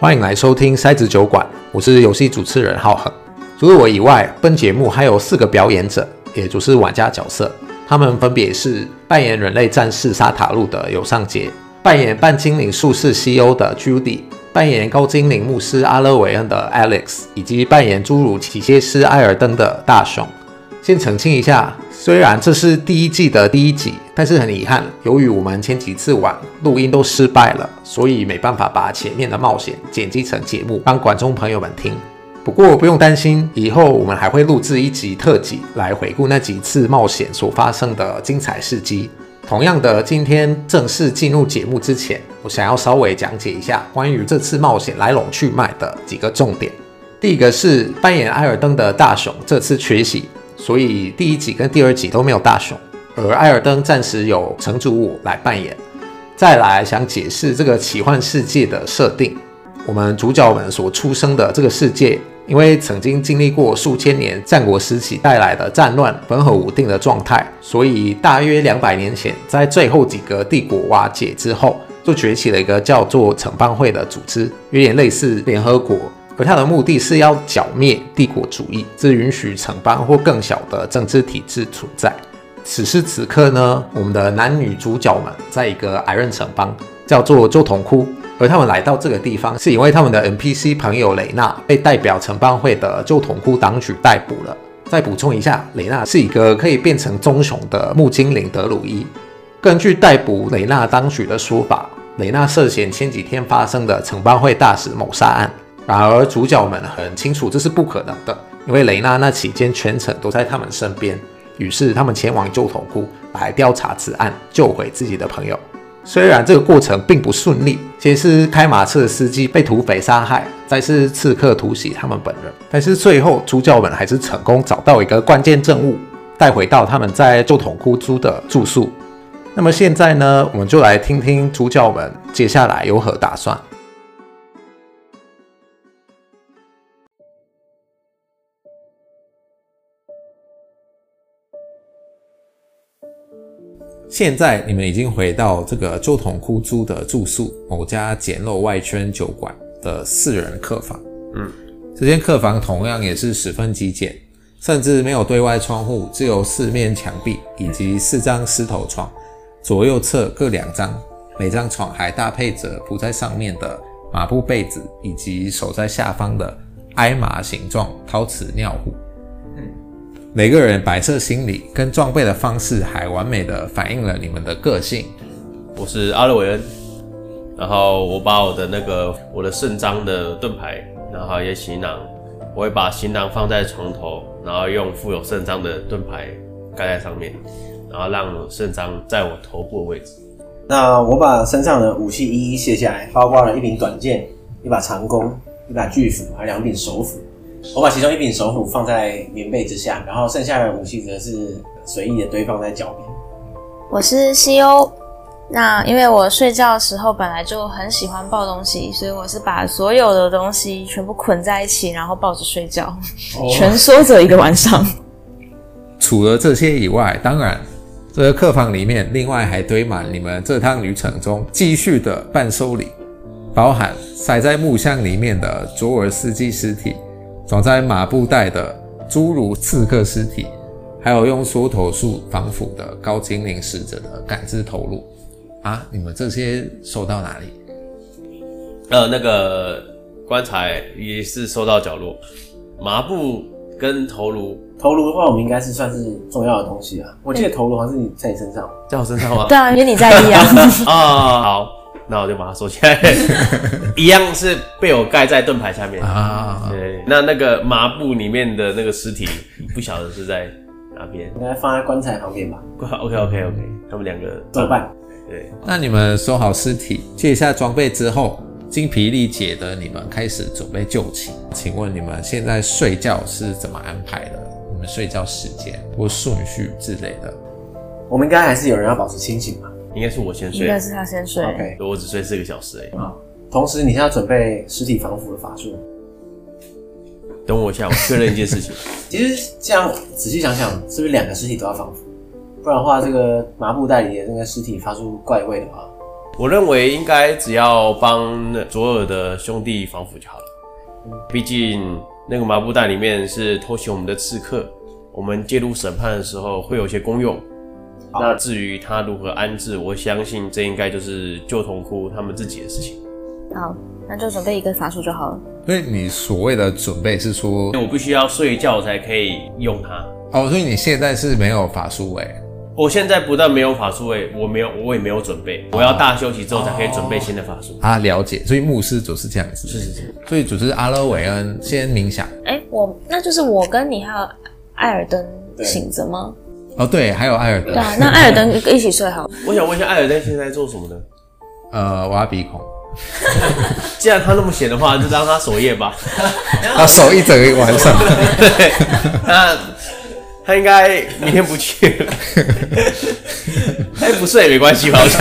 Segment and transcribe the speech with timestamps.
[0.00, 3.12] 欢迎来收听筛子酒馆，我是游戏主持人浩恒。
[3.58, 7.50] 除了我以外，本节目还有四个表演者，也就是玩家角色，
[7.84, 11.50] 他们分别是扮演人类战士沙塔路的尤尚杰，
[11.82, 14.20] 扮演半精灵术士西欧的 Judy，
[14.52, 20.24] 扮演高精灵牧师阿勒维恩的 Alex，以及扮演侏儒骑械师艾尔登的大雄。
[20.80, 21.76] 先澄清一下，
[22.08, 31.94] 虽然这是第一季的第一集，但是很遗憾，由于我们前几次玩录音都失败了，所以没办法把前面的冒险剪辑成节目，帮观众朋友们听。
[32.42, 39.10] 不过不用担心，以后我们还会录制一集特辑来回顾那几次冒险所发生的精彩事迹。
[39.46, 46.72] 同样的，今天正式进入节目之前，我想要稍微讲解一下关于这次冒险来龙去脉的几个重点。
[47.20, 50.24] 第一个是扮演艾尔登的大雄这次缺席。
[50.68, 52.76] 所以第一集跟第二集都没有大雄，
[53.16, 55.74] 而艾尔登暂时由城主我来扮演。
[56.36, 59.34] 再来想解释这个奇幻世界的设定，
[59.86, 75.96] 我们主角们所出生的这个世界，因为曾经经历过数千年战国时期带来的战乱、分合无定的状态，所以大约两百年前，在最后几个帝国瓦解之后，就崛起了一个叫做城邦会的组织，有点类似联合国。
[76.38, 82.10] 而他的目的是要剿灭帝国主义，只允许城邦或更小的政治体制存在。
[82.64, 86.74] 此时此刻呢，我们的男女主角们在一个矮人城邦，
[87.06, 88.06] 叫做旧铜窟。
[88.38, 94.56] 而他们来到这个地方，是因为他们的 NPC 朋友蕾娜被代表城邦会的旧铜窟当局逮捕了。
[94.88, 99.04] 再补充一下，蕾娜是一个可以变成棕熊的木精灵德鲁伊。
[99.60, 105.50] 根据逮捕蕾娜当局的说法，蕾娜涉嫌前几天发生的城邦会大使谋杀案。
[105.88, 111.18] 然而，主角们很清楚这是不可能的，因为雷娜那期间全程都在他们身边。
[111.56, 115.58] 于是，他们前往旧铜窟来调查此案，救回自己的朋友。
[116.04, 125.96] 虽然这个过程并不顺利，先是开马车的司机被土匪杀害，再是刺客突袭他们本人，但是最后主角们还是成功找到一个关键证物，
[126.36, 128.92] 带回到他们在旧铜窟租的住宿。
[129.54, 133.58] 那么现在呢，我们就来听听主角们接下来有何打算。
[144.10, 150.98] 现在你们已经回到这个旧桶窟租的住宿，某家简陋外圈酒馆的四人客房。
[151.34, 151.52] 嗯，
[151.94, 154.16] 这间客房同样也是十分极简，
[154.60, 159.10] 甚至没有对外窗户，只有四面墙壁以及四张狮头床，
[159.62, 160.98] 左右侧各两张，
[161.38, 163.78] 每张床还搭配着铺在上面的
[164.10, 166.58] 麻布被子，以及守在下方的
[166.94, 168.94] 埃玛形状陶瓷尿壶。
[170.34, 175.06] 每个人摆设心理跟装备的方式，还完美的反映了你们的个性。
[175.74, 176.60] 我是阿勒维恩，
[177.56, 181.98] 然后我把我的那个我的圣章的盾牌，然后也行囊，
[182.54, 186.28] 我会把行囊放在床头，然后用富有圣章的盾牌
[186.76, 187.32] 盖在上面，
[187.90, 190.12] 然后让圣章在我头部的位置。
[190.68, 194.28] 那我把身上的武器一一卸下来，包括了一柄短剑、
[194.62, 195.32] 一把长弓、
[195.70, 197.18] 一把巨斧，还有两柄手斧。
[197.74, 203.08] 我把其中一柄手斧放在棉被之下，然后剩下的武器则是随意的堆放在脚边。
[203.90, 204.90] 我是西欧，
[205.50, 212.96] 那因为我睡觉的时候本来就很喜欢抱东西，所以我是把所有的东西全部捆在一起，然后抱着睡觉，
[213.58, 214.86] 蜷缩着一个晚上。
[215.98, 217.60] 除了这些以外，当然
[218.12, 222.88] 这个客房里面另外还堆满你们这趟旅程中继续的伴手礼，
[223.52, 226.94] 包含塞在木箱里面的卓尔斯基尸体。
[227.48, 228.78] 装在麻布袋的
[229.08, 230.46] 侏儒刺客尸体，
[231.00, 235.02] 还有用缩头术防腐的高精灵使者的感知头颅
[235.62, 235.86] 啊！
[235.90, 237.46] 你们这些收到哪里？
[238.90, 239.82] 呃，那个
[240.28, 242.14] 棺材也是收到角落，
[242.82, 243.42] 麻布
[243.80, 244.58] 跟头颅。
[244.78, 247.08] 头颅的话，我们应该是算是重要的东西啊。
[247.22, 249.46] 我记得头颅好像是你在你身上，在我身上吗？
[249.48, 250.42] 对啊，因为你在意啊。
[250.86, 251.77] 啊，好。
[252.08, 252.98] 那我就把它收起来，
[253.94, 256.68] 一样是被我盖在盾牌下面啊。
[256.70, 259.28] 对，那那个麻布里面的那个尸体，
[259.74, 260.48] 不晓得是在
[260.96, 263.56] 哪边，应该放在棺材旁边吧？OK OK OK，
[263.90, 264.90] 他们两个怎么办？
[265.28, 271.34] 对，那你们收好尸体，卸下装备之后，精疲力竭的你们开始准备就寝。
[271.52, 274.40] 请问你们现在睡觉是怎么安排的？
[274.72, 277.34] 你们睡觉时间或顺序之类的？
[278.08, 279.67] 我们应该还是有人要保持清醒吧？
[279.94, 281.44] 应该是我先睡，应该是他先睡。
[281.44, 283.00] OK，我只睡四个小时而已。
[283.00, 283.12] 啊，
[283.50, 285.76] 同时你现在准备尸体防腐的法术。
[287.46, 288.74] 等我一下，我确认一件事情。
[289.08, 292.02] 其实这样仔细想想，是不是两个尸体都要防腐？
[292.62, 295.88] 不然的话，这个麻布袋里的那个尸体发出怪味的话，
[296.38, 300.44] 我认为应该只要帮左耳的兄弟防腐就好了。
[301.30, 301.98] 毕竟
[302.28, 304.68] 那个麻布袋里面是偷袭我们的刺客，
[305.12, 307.40] 我们介入审判的时候会有些功用。
[308.12, 312.96] 那至于他如何安置，我相信这应该就是旧同窟他们自己的事情。
[313.54, 313.74] 好，
[314.08, 315.40] 那就准备一个法术就好了。
[315.66, 320.06] 所以你所谓的准备是说，我必须要睡觉才可以用它。
[320.32, 322.26] 哦，所以你现在是没有法术位。
[322.76, 325.68] 我现在不但没有法术位，我没有，我也没有准备。
[325.72, 327.76] 我要大休息之后才可以准备新的法术。
[327.80, 328.44] 啊，了解。
[328.46, 329.66] 所以牧师就是这样子。
[329.66, 330.14] 是是是。
[330.26, 332.26] 所以主持阿勒韦恩先冥想。
[332.44, 334.28] 哎、欸，我那就是我跟你还有
[334.74, 335.26] 艾尔登
[335.64, 336.32] 醒着吗？
[336.78, 337.74] 哦，对，还有艾尔登。
[337.74, 339.28] 对啊，那艾尔登一起睡好。
[339.46, 340.96] 我想问一下，艾尔登现在在做什么呢？
[341.72, 342.60] 呃，挖鼻孔。
[343.98, 345.94] 既然他那么闲的话，就让他守夜吧。
[346.76, 347.92] 他守一整个晚上。
[348.56, 348.72] 对。
[349.26, 349.56] 那。
[350.46, 352.06] 他应该明天不去了，
[354.00, 354.98] 他不睡也没关系吧？
[354.98, 355.20] 好像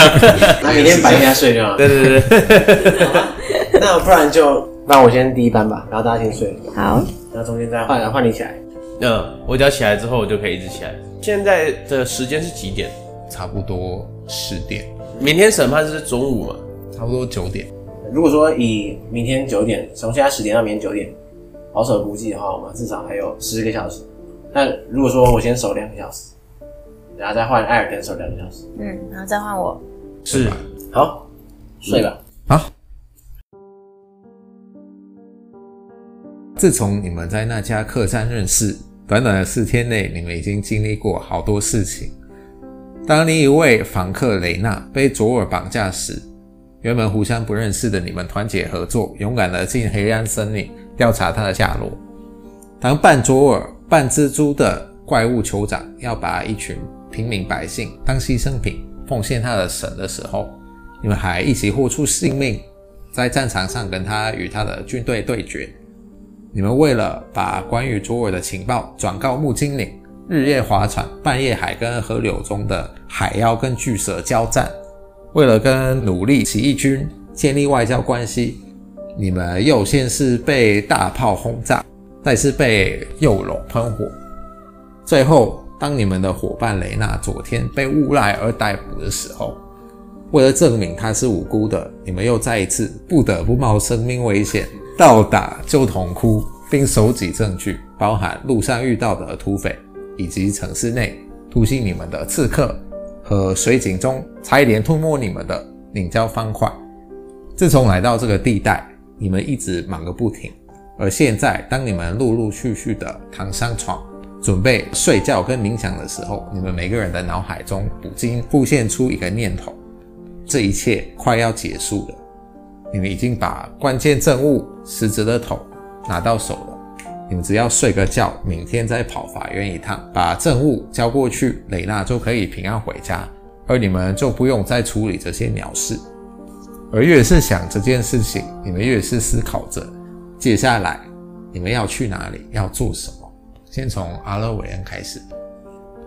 [0.62, 1.76] 那明天白天睡就好。
[1.76, 2.94] 对对对，
[3.74, 6.58] 那不然就那我先第一班吧，然后大家先睡。
[6.74, 8.54] 好，然后中间再换换你起来。
[9.00, 10.96] 嗯，我只要起来之后，我就可以一直起来。
[11.22, 12.90] 现在的时间是几点？
[13.30, 14.86] 差不多十点。
[15.20, 16.56] 明天审判是中午嘛？
[16.92, 17.68] 差不多九点。
[18.12, 21.14] 如果说以明天九点，从现在十点到明天九点，
[21.74, 24.02] 保守估计的话，我们至少还有十个小时。
[24.54, 26.32] 那如果说我先守两个小时，
[27.18, 29.80] 然后再换艾尔登守两个小时，嗯，然后再换我，
[30.24, 30.50] 是，
[30.92, 31.28] 好，
[31.80, 32.18] 睡吧。
[32.48, 32.62] 好。
[36.56, 38.76] 自从你们在那家客栈认识，
[39.08, 42.12] 短短的四天内，你们已经经历过好多事情。
[43.08, 46.22] 当另一位访客雷娜被佐尔绑架时，
[46.82, 51.98] 原本互相不认识的你们团结合作，勇敢地进黑暗森林调查他的下落。
[52.80, 53.68] 当半佐尔。
[53.90, 56.76] 半蜘蛛的怪物酋长要把一群
[57.10, 60.50] 平民百姓当牺牲品奉献他的神的时候，
[61.02, 62.60] 你们还一起豁出性命，
[63.14, 65.70] 在战场上跟他与他的军队对决。
[66.58, 69.94] 你们为了把关于卓尔的情报转告木精灵，
[70.28, 74.68] 日夜划船，半夜海跟河流中的海妖跟巨蛇交战。
[75.34, 78.58] 为了跟努力起义军建立外交关系，
[79.16, 81.86] 你们又先是被大炮轰炸。
[82.24, 84.06] 再次被诱龙喷火，
[85.06, 89.56] 最后当你们的伙伴雷娜昨天被诬赖而逮捕的时候，
[90.32, 99.78] 为了证明她是无辜的，你们又再一次不得不冒生命危险到达旧铜窟，并收集证据，包含路上遇到的土匪，
[100.18, 101.20] 以及城市内
[101.52, 102.76] 突袭你们的刺客
[103.24, 105.64] 和水井中差一点吞没你们的
[105.94, 106.68] 凝胶方块。
[107.56, 108.90] 自从来到这个地带，
[109.20, 110.52] 你们一直忙个不停。
[110.98, 114.04] 而现在，当你们陆陆续续的躺上床，
[114.42, 119.76] 准备睡觉跟冥想的时候，你们每个人的脑海中不禁浮现出一个念头：
[120.44, 122.16] 这一切快要结束了。
[122.94, 125.60] 你们已经把关键证物死者的头
[126.08, 126.78] 拿到手了，
[127.30, 133.28] 你们只要睡个觉，明天再跑法院一趟，把证物交过去，雷娜就可以平安回家，
[133.66, 136.00] 而你们就不用再处理这些鸟事。
[136.92, 139.86] 而越是想这件事情，你们越是思考着。
[140.40, 141.02] 接下来
[141.52, 142.48] 你们要去哪里？
[142.52, 143.30] 要做什么？
[143.70, 145.22] 先从阿勒韦恩开始。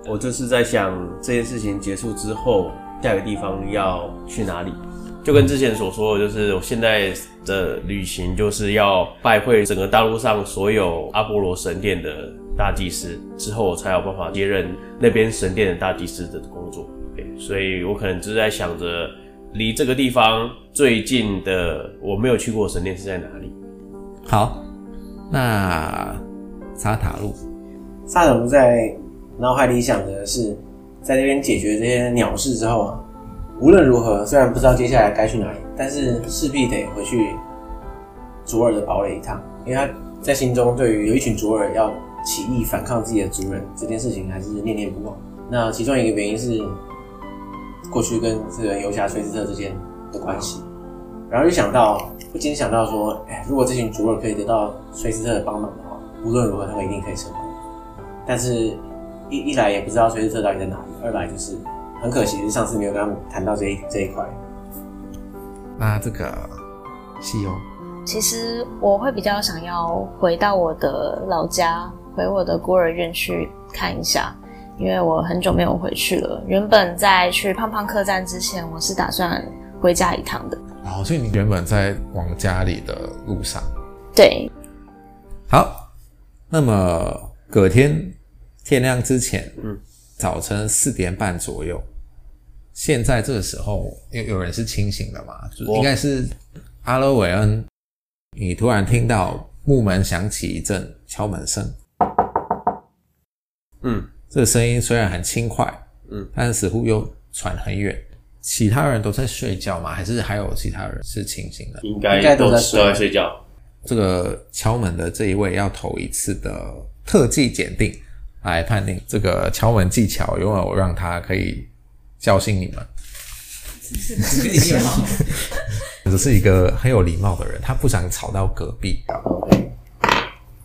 [0.08, 2.70] 我这是在想这件事情结束之后，
[3.02, 4.72] 下一个地方要去哪里？
[5.22, 7.12] 就跟之前所说的，就是我现在
[7.44, 16.88] 的旅行就是要拜会整个大陆上所有阿波罗神殿的大祭司，之后我才有办法接任那边神殿的大祭司的工作。
[17.38, 19.08] 所以我可能只是在想着，
[19.52, 23.52] 离这个地方最近的我没有去过神殿是在哪里？
[24.26, 24.62] 好，
[25.30, 26.14] 那
[26.74, 27.34] 沙塔路，
[28.06, 28.94] 沙塔路在
[29.38, 30.56] 脑海里想的是，
[31.02, 33.04] 在那边解决这些鸟事之后啊，
[33.60, 37.34] 无论如何，虽然不知道接下来该去哪里，但是势必得回去
[38.44, 39.86] 佐尔的堡垒一趟，因为他
[40.22, 41.92] 在心中对于有一群佐尔要
[42.24, 45.14] 起义反抗自己的族人这件事情还是念念不忘。
[45.50, 46.62] 那其中一个原因是
[47.92, 49.72] 过去跟这个游侠崔斯特之间
[50.10, 50.62] 的关系，
[51.30, 52.10] 然后就想到。
[52.32, 57.40] 不禁想到说，哎，如果这群佐尔可以得到崔斯特的帮忙的话，无论如何他们一定可以成功。
[58.24, 58.70] 但是，
[59.28, 61.56] 一一来也不知道崔斯特到底在哪里；二来就是
[62.00, 64.24] 很可惜，是上次没有跟他们谈到这一这一块。
[65.78, 66.32] 那这个
[67.20, 67.50] 西游，
[68.04, 74.34] 其实我会比较想要回到我的老家，回我的孤儿院去看一下，
[74.78, 76.42] 因为我很久没有回去了。
[76.46, 79.42] 原本在去胖胖客栈之前，我是打算
[79.80, 80.58] 回家一趟的。
[80.84, 83.62] 哦，所以你原本在往家里的路上。
[84.14, 84.50] 对。
[85.48, 85.90] 好，
[86.48, 88.12] 那么隔天
[88.64, 89.78] 天亮之前，嗯，
[90.16, 91.82] 早晨四点半左右，
[92.80, 95.46] 现在这个时候有有人是清醒的嘛？
[95.54, 96.26] 就应该是
[96.84, 97.62] 阿勒韦恩，
[98.34, 101.62] 你突然听到木门响起一阵敲门声。
[103.82, 105.70] 嗯，这个声音虽然很轻快，
[106.08, 107.94] 嗯，但是似乎又传很远。
[108.40, 109.92] 其他人都在睡觉吗？
[109.92, 111.80] 还是还有其他人是清醒的？
[111.82, 112.58] 应该都在
[112.94, 113.44] 睡觉。
[113.84, 117.94] 这个敲门的这一位要投一次的特技检定，
[118.42, 121.68] 来判定这个敲门技巧有没有让他可以
[122.20, 122.86] 叫醒你们。
[123.82, 124.78] 是是是，
[126.04, 129.02] 只是一个很有礼貌的人，他不想吵到隔壁。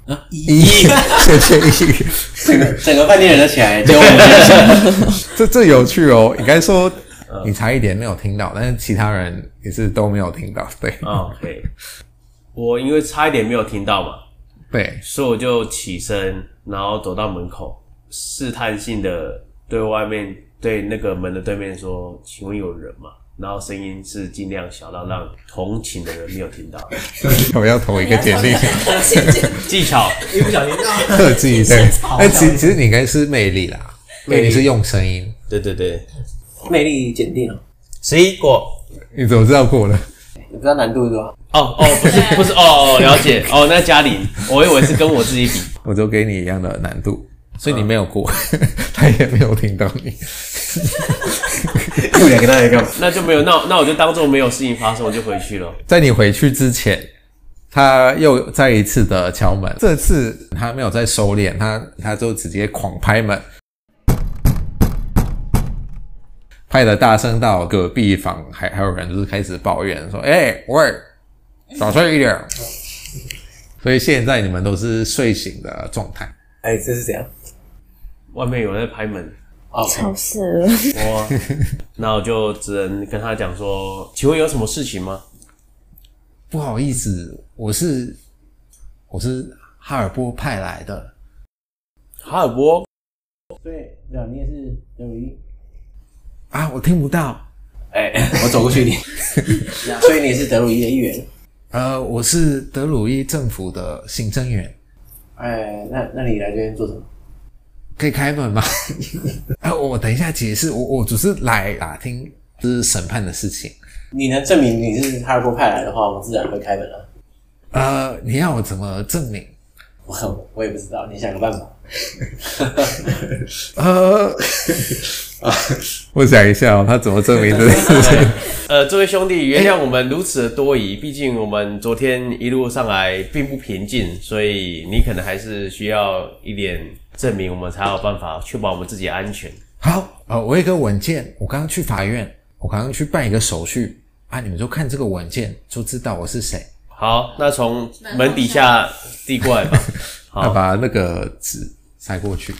[0.05, 1.39] 啊， 一，谢
[1.71, 2.05] 谢一，
[2.45, 6.35] 整个整个饭店人都起来，就我们 这这有趣哦。
[6.37, 6.91] 应该说
[7.43, 10.67] 你差一点没有听到，但是其他人也是都没有听到。
[10.79, 11.63] 对，OK。
[12.53, 14.09] 我因为差一点没有听到嘛，
[14.71, 26.79] 对，所以我就起身，然后走到门口，试探性的对外面对那个门的对面说：“请问有人吗？”然后声音是尽量小到让同寝的人没有听到。
[27.59, 28.55] 我要投一个简历，
[29.67, 30.73] 技巧一不小心
[31.07, 31.77] 特技对。
[32.17, 33.77] 哎，其实其实你应该是魅力啦，
[34.25, 35.29] 魅力是用声音。
[35.49, 35.99] 对对对，
[36.69, 37.59] 魅力检定哦，
[38.01, 38.71] 十一过，
[39.15, 39.99] 你怎么知道过了？
[40.49, 41.33] 你知道难度是吧？
[41.51, 48.29] 哦哦，不是 不是哦，了解哦，那嘉玲，我以为是跟我自己比，我都给你一样的难度，所以你没有过，
[48.93, 50.15] 他也没有听到你。
[52.19, 55.73] 又两个那一个，那就没有，那那我就当做没有事情发生，我就回去了。
[55.87, 57.01] 在你回去之前，
[57.71, 63.41] 他又再一次的敲门，这次他没有再收敛，他他就直接狂拍门。
[66.67, 70.93] 拍的大声到隔壁房还还有人就是开始抱怨说：“哎、欸，喂，
[71.77, 72.37] 少睡一点。”
[73.81, 76.25] 所以现在你们都是睡醒的状态。
[76.63, 77.25] 哎、欸，这是怎样？
[78.35, 79.33] 外面有人在拍门，
[79.89, 80.67] 吵死了。
[80.67, 81.27] 我，
[81.95, 85.23] 那我就只能跟他讲说：“请问有什么事情吗？”
[86.51, 88.13] 不好意思，我是
[89.07, 89.49] 我是
[89.79, 91.13] 哈尔波派来的。
[92.19, 92.85] 哈尔波？
[93.63, 95.37] 对，对啊，你也是德鲁伊。
[96.49, 97.39] 啊，我听不到。
[97.91, 98.99] 哎、欸， 我走过去一点。
[100.01, 101.25] 所以你是德鲁伊的一员？
[101.71, 104.77] 呃，我是德鲁伊政府的行政员。
[105.35, 107.01] 哎、欸，那那你来这边做什么？
[107.97, 108.63] 可以开门吗？
[109.61, 110.69] 啊，我等一下解释。
[110.71, 113.71] 我我只是来打听，就是审判的事情。
[114.11, 117.09] 你能证明你是哈尔波派来的话，我自然会开门了。
[117.71, 119.45] 呃，你要我怎么证明？
[120.05, 121.59] 我我也不知道，你想个办法。
[123.75, 124.35] 呃，
[126.13, 128.17] 我想一下哦，他怎么证明这件事情？
[128.69, 136.79] 呃，这位兄弟，原谅我们如此的多疑，毕竟我们昨天一路上来并不平静，所以你可能还是需要一点
[137.15, 139.51] 证明，我们才有办法确保我们自己的安全。
[139.79, 146.65] 好，呃，我有一个文件，我刚刚去法院，我刚刚去办一个手续啊，你们就看这个文件就知道我是谁。
[146.87, 148.89] 好，那从门底下
[149.25, 149.79] 递过来吧。
[150.29, 151.59] 好 把那个纸
[151.97, 152.53] 塞过去。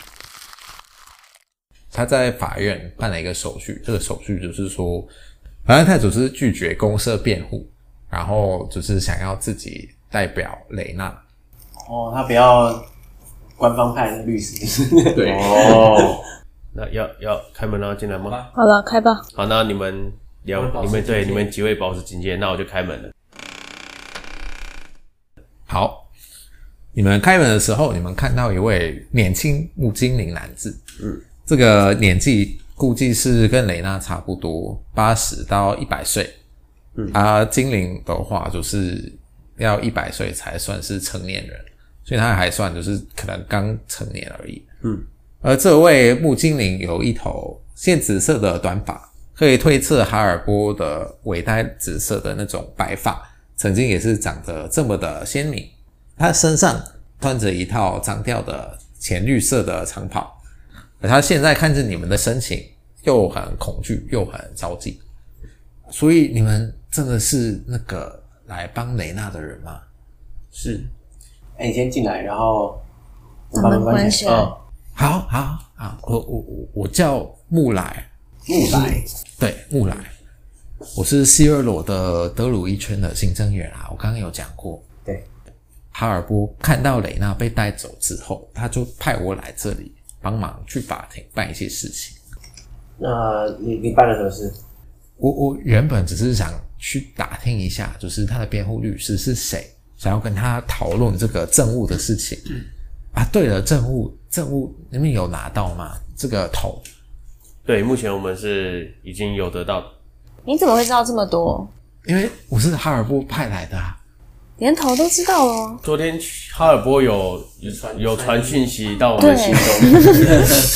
[1.92, 5.06] 他在法院办了一个手续，这个手续就是说，
[5.66, 7.66] 反正太祖是拒绝公社辩护，
[8.10, 11.08] 然后就是想要自己代表雷娜。
[11.88, 12.86] 哦，他不要
[13.58, 14.90] 官方派的律师。
[15.14, 15.32] 对。
[15.32, 16.22] 哦，
[16.74, 18.48] 那要要开门了，进来吗？
[18.54, 19.22] 好了，开吧。
[19.34, 20.12] 好，那你们
[20.44, 23.10] 聊，你们对你们几位保持警戒，那我就开门了。
[25.68, 26.10] 好，
[26.94, 36.30] 你们开门的时候，你们看到一位年轻木精灵男子，嗯，这个年纪估计是跟蕾娜差不多，八十到一百岁，
[36.96, 39.12] 嗯，啊，精灵的话就是
[39.58, 41.60] 要一百岁才算是成年人，
[42.06, 45.04] 所以他还算就是可能刚成年而已，嗯，
[45.42, 53.22] 而这位木精灵有一头鲜紫色的短发，可以推测哈尔波的尾带紫色的那种白发。
[53.58, 55.68] 曾经也是长得这么的鲜明，
[56.16, 56.80] 他身上
[57.20, 60.40] 穿着一套脏掉的浅绿色的长袍，
[61.00, 62.64] 而他现在看着你们的神情
[63.04, 65.00] 又很恐惧又很着急，
[65.90, 69.80] 所以你们真的是那个来帮雷娜的人吗？
[70.52, 70.86] 是，
[71.58, 72.78] 哎、欸，你先进来，然后
[73.50, 74.34] 我把门关起来。
[74.34, 74.58] 哦，
[74.94, 78.10] 好好好，我我我我叫木来，
[78.48, 79.04] 木来，
[79.40, 79.96] 对，木来。
[80.98, 84.84] 我是希尔罗的德鲁伊圈的行政员啊，我刚刚有讲过。
[85.06, 85.24] 对，
[85.92, 92.18] 哈尔波看到蕾娜被带走之后，他就派我来这里帮忙去法庭办一些事情。
[92.98, 94.54] 那你你办了什么事？
[95.18, 99.66] 我我原本只是想去打听一下，就是他的辩护律师是谁，
[99.98, 102.38] 想要跟他讨论这个政务的事情。
[103.14, 105.96] 啊，对了，政务政务你们有拿到吗？
[106.18, 106.82] 这个头。
[107.66, 109.84] 对，目前我们是已经有得到。
[110.44, 111.68] 你怎么会知道这么多？
[112.06, 113.98] 因为我是哈尔波派来的啊。
[114.58, 115.80] 连头都知道哦。
[115.84, 116.20] 昨天
[116.54, 117.44] 哈尔波有
[117.98, 119.62] 有传讯息到我们心中。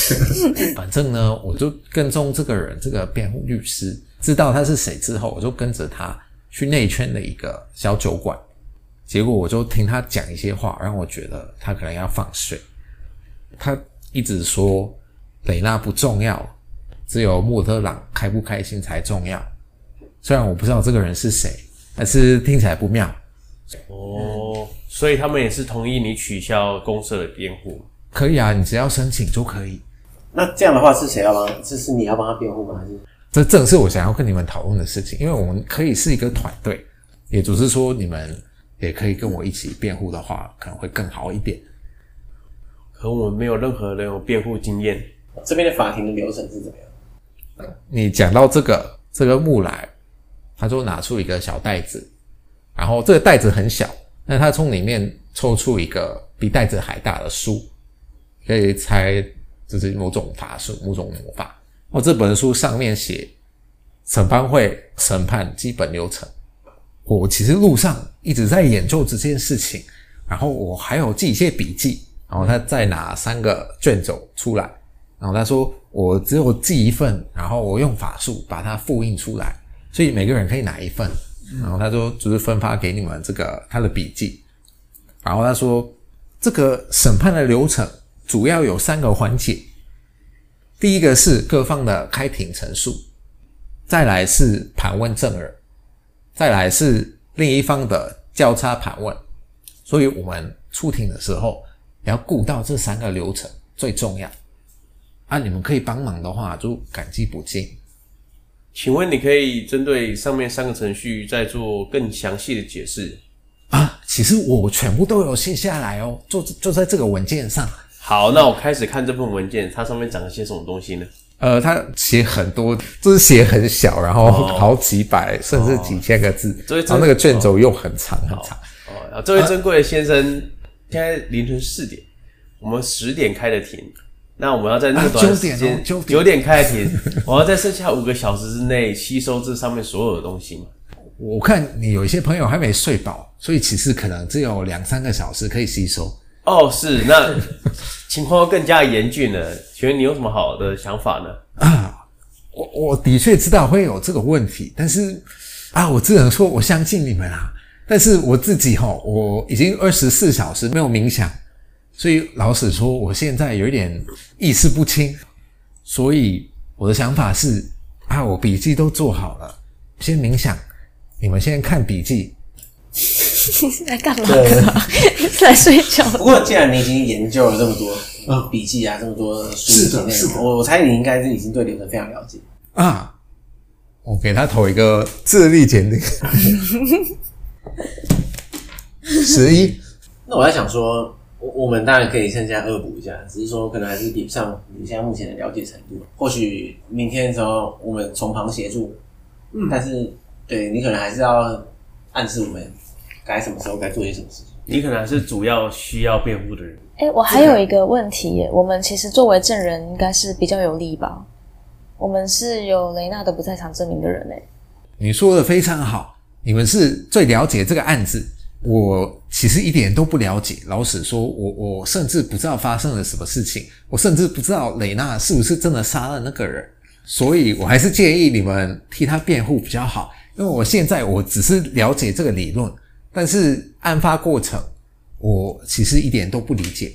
[0.75, 6.17] 反正呢，我就跟踪这个人，这个辩护律师，知道他是谁之后，我就跟着他
[6.49, 8.37] 去内圈的一个小酒馆。
[9.09, 12.61] 结果我就听他讲一些话，让我觉得他可能要放水。
[13.57, 13.75] 他
[14.11, 14.95] 一直说
[15.45, 16.47] 雷娜不重要，
[17.07, 19.43] 只有莫特朗开不开心才重要。
[20.21, 21.49] 虽然我不知道这个人是谁，
[21.95, 23.07] 但是听起来不妙。
[23.87, 27.83] 哦，所以他们也是同意你取消公社的辩护？
[28.11, 29.81] 可以啊，你只要申请就可以。
[30.31, 31.63] 那这样的话是谁要帮？
[31.63, 32.79] 这是你要帮他辩护吗？
[32.79, 32.99] 还是
[33.31, 35.17] 这正是我想要跟你们讨论的事情？
[35.17, 36.85] 因为我们可以是一个团队，
[37.29, 38.39] 也就是说你们
[38.79, 41.59] 也可以跟我一起辩护的话，可能会更好一点。
[42.93, 45.03] 可我们没有任何人有辩护经验，
[45.45, 47.75] 这边的法庭的流程是怎么样？
[47.87, 49.87] 你讲到这个这个木来，
[50.57, 52.09] 他就拿出一个小袋子。
[52.75, 53.89] 然后这个袋子很小，
[54.25, 57.61] 那他从里面抽出一个比袋子还大的书，
[58.47, 59.21] 可以猜
[59.67, 61.61] 这是某种法术、某种魔法。
[61.89, 63.27] 哦，这本书上面写
[64.05, 66.27] 审判会审判基本流程。
[67.17, 69.83] 我其实路上一直在研究这件事情，
[70.29, 72.05] 然后我还有记一些笔记。
[72.29, 74.63] 然后他再拿三个卷轴出来，
[75.17, 79.59] 然后他说我只有记一份，然后我用法术把它复印出来，
[79.91, 81.09] 所以每个人可以拿一份。
[81.59, 84.43] 然后他说，就是分发给你们这个他的笔记。
[85.23, 85.91] 然后他说，
[86.39, 87.89] 这个审判的流程
[88.27, 89.57] 主要有三个环节。
[90.79, 92.95] 第一个是各方的开庭陈述，
[93.87, 95.51] 再来是盘问证人，
[96.39, 99.13] 再来是另一方的交叉盘问。
[99.83, 101.61] 所以我们出庭的时候
[102.05, 104.31] 要顾到这三个流程最重要。
[105.27, 107.67] 啊，你们可以帮忙的话，就感激不尽。
[108.73, 113.19] 请问你可以针对上面三个程序再做更详细的解释
[113.71, 113.99] 啊？
[114.07, 117.67] 其实我全部都有写下来哦，就就在这个文件上。
[117.97, 121.05] 好，那我开始看这份文件，它上面讲了些什么东西呢？
[121.39, 128.57] 呃，他写很多，就是写很小，然后好几百、哦、甚至几千个字，哦、然后那个卷轴又很长很长。
[129.11, 130.41] 哦，这位珍贵的先生，啊、
[130.91, 132.01] 现在凌晨四点，
[132.59, 133.79] 我们十点开的庭。
[134.41, 136.89] 那我们要在那个短时间九、啊、点，点开庭，
[137.25, 140.65] 我要在剩下五个小时之内吸收这上面所有的东西嘛？
[141.17, 146.09] 我看你有一些朋友还没睡饱，所以其实可能只有两三个小时可以吸收。
[146.45, 147.35] 哦，是，那
[148.09, 149.55] 情况更加严峻了。
[149.73, 151.65] 请问你有什么好的想法呢？
[151.65, 152.05] 啊，
[152.51, 155.21] 我我的确知道会有这个问题，但是
[155.71, 157.53] 啊，我只能说我相信你们啊。
[157.87, 161.31] 但是我自己齁，我已经二十四小时没有冥想。
[161.91, 164.03] 所以老实说，我现在有点
[164.37, 165.15] 意识不清，
[165.83, 167.63] 所以我的想法是
[168.07, 169.59] 啊，我笔记都做好了，
[169.99, 170.57] 先冥想，
[171.19, 172.35] 你们先看笔记。
[173.87, 174.25] 来干嘛？
[174.27, 176.03] 对 来睡觉。
[176.17, 182.37] 不过既然你已经研究了这么多笔记啊，这么多书籍内容，我我猜你应该是已经对流程非常了解
[182.73, 183.15] 啊。
[184.03, 185.99] 我给他投一个智力鉴定，
[189.03, 189.79] 十一。
[190.25, 191.15] 那我在想说。
[191.41, 195.95] 我我们当然可以趁现在恶补一下，只是说可能还是比不上你现在目前的了解程度。
[196.17, 198.93] 或许明天的时候我们从旁协助，
[199.53, 200.11] 嗯，但是
[200.45, 201.65] 对你可能还是要
[202.11, 202.69] 暗示我们
[203.29, 204.45] 该什么时候该做些什么事情。
[204.65, 206.75] 你可能还是主要需要辩护的人。
[206.97, 211.23] 哎、欸，我还有一个问题耶，我们其实作为证人应该是比较有利吧？
[211.99, 214.41] 我们是有雷娜的不在场证明的人哎。
[214.97, 218.25] 你说的非常好，你们是最了解这个案子。
[218.61, 226.61] 我其实一点都不了解，老实说，我我甚至不知道发生了什么事情，我甚至不知道雷娜是不是真的杀了那个人，
[227.05, 232.69] 所以我还是建议你们替他辩护比较好，因为我现在我只是了解这个理论，
[233.11, 234.61] 但是案发过程
[235.17, 236.91] 我其实一点都不理解。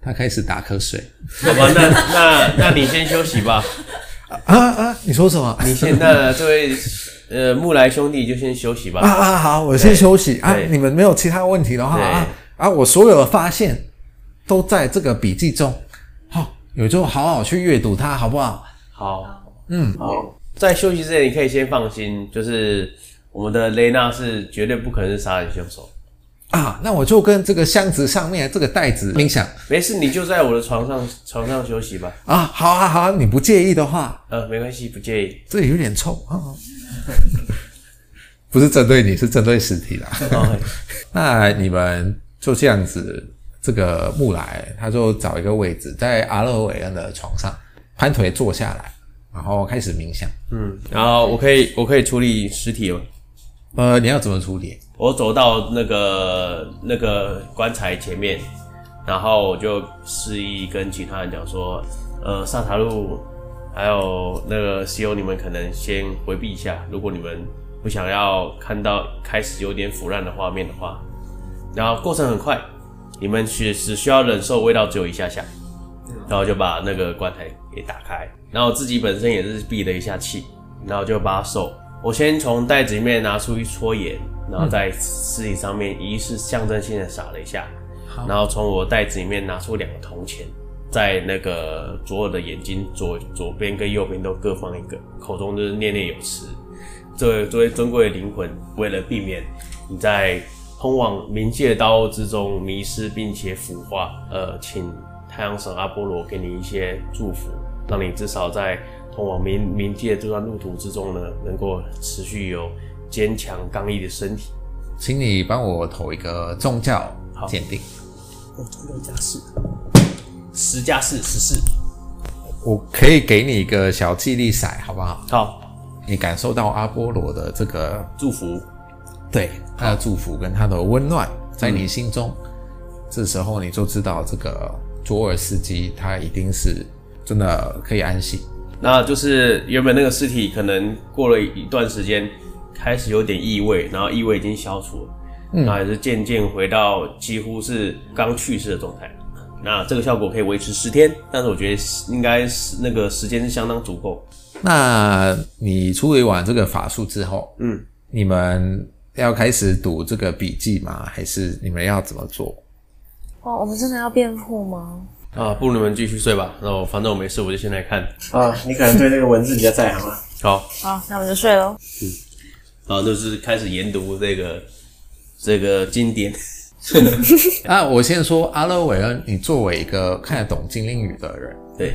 [0.00, 1.02] 他开始打瞌睡，
[1.42, 3.62] 好吧，那那那你先休息吧。
[4.44, 5.58] 啊啊，你说什么？
[5.64, 6.76] 你先，那这位。
[7.30, 9.00] 呃，木来兄弟就先休息吧。
[9.00, 10.56] 啊啊，好，我先休息啊。
[10.70, 13.78] 你们没有其他问题的话啊啊，我所有的发现
[14.46, 15.70] 都在这个笔记中。
[16.30, 18.64] 好，有就好好去阅读它，好不好？
[18.90, 20.40] 好，嗯，好。
[20.56, 22.90] 在休息之前，你可以先放心，就是
[23.32, 25.88] 我们的雷娜是绝对不可能是杀人凶手
[26.50, 26.80] 啊。
[26.82, 29.46] 那我就跟这个箱子上面这个袋子冥想。
[29.68, 32.12] 没事，你就在我的床上床上休息吧。
[32.24, 35.36] 啊，好啊好啊，你不介意的话，呃，没关系，不介意。
[35.48, 36.40] 这里有点臭啊。
[38.50, 40.08] 不是针对你，是针对尸体啦。
[41.12, 43.22] 那你们就这样子，
[43.60, 47.54] 这个木来他就找一个位置在阿勒韦恩的床上，
[47.94, 48.90] 盘腿坐下来，
[49.34, 50.26] 然后开始冥想。
[50.50, 52.98] 嗯，然后我可以我可以处理尸体吗？
[53.76, 54.78] 呃，你要怎么处理？
[54.96, 58.40] 我走到那个那个棺材前面，
[59.06, 61.82] 然后我就示意跟其他人讲说，
[62.24, 63.20] 呃，萨塔路
[63.74, 67.46] 还有那个西欧，你们可能先回避一下，如果你们
[67.82, 70.98] 不想要看到开始有点腐烂的画面的话，
[71.76, 72.60] 然后过程很快，
[73.20, 75.44] 你们只只需要忍受味道只有一下下，
[76.26, 80.46] 然后就把那个棺材给打开，然后自己本身也是闭了一下气，
[80.84, 81.70] 然后就把手。
[82.00, 84.16] 我先从袋子里面拿出一撮盐，
[84.50, 87.66] 然后在尸体上面疑似象征性的撒了一下，
[88.16, 90.46] 嗯、然后从我袋子里面拿出两个铜钱，
[90.92, 96.46] 在那个左耳的眼睛左左边跟右边都各放一个，口中就是念念有词。
[97.16, 99.42] 这位作为尊贵的灵魂，为了避免
[99.90, 100.40] 你在
[100.78, 104.88] 通往冥界的道路之中迷失并且腐化，呃，请
[105.28, 107.50] 太阳神阿波罗给你一些祝福，
[107.88, 108.78] 让你至少在。
[109.18, 112.70] 通往冥冥界这段路途之中呢，能够持续有
[113.10, 114.52] 坚强刚毅的身体。
[114.96, 117.12] 请你帮我投一个宗教
[117.48, 117.80] 鉴定。
[118.56, 119.42] 哦，六加四，
[120.54, 121.60] 十加四，十四。
[122.64, 125.20] 我可以给你一个小记忆骰，好不好？
[125.28, 125.60] 好。
[126.06, 128.60] 你感受到阿波罗的这个祝福，
[129.32, 132.50] 对他的祝福跟他的温暖在你心中，嗯、
[133.10, 134.72] 这时候你就知道这个
[135.04, 136.86] 卓尔斯基他一定是
[137.24, 138.46] 真的可以安息。
[138.80, 142.28] 那就是原本那个尸体可能过了一段时间，
[142.72, 145.14] 开始有点异味，然后异味已经消除了，
[145.54, 149.10] 嗯，那也是渐渐回到几乎是刚去世的状态。
[149.64, 154.24] 那这个效果可以维持十天，但是我觉得应该是那个时间是相当足够。
[154.60, 161.04] 那你处理完这个法术之后，嗯，你们要开始读这个笔记吗？
[161.06, 162.54] 还是你们要怎么做？
[163.42, 165.00] 哦，我们真的要辩护吗？
[165.38, 166.52] 啊，不如你们继续睡吧。
[166.60, 168.02] 那我反正我没事，我就先来看。
[168.32, 170.20] 啊，你可能对那个文字比较在行啊。
[170.42, 171.76] 好，好，那我就睡喽。
[172.02, 172.10] 嗯，
[172.88, 174.60] 好，就是开始研读这个
[175.38, 176.34] 这个经典。
[177.66, 181.94] 啊，我先说阿勒维恩，你作为一个看得懂精灵语的人，对，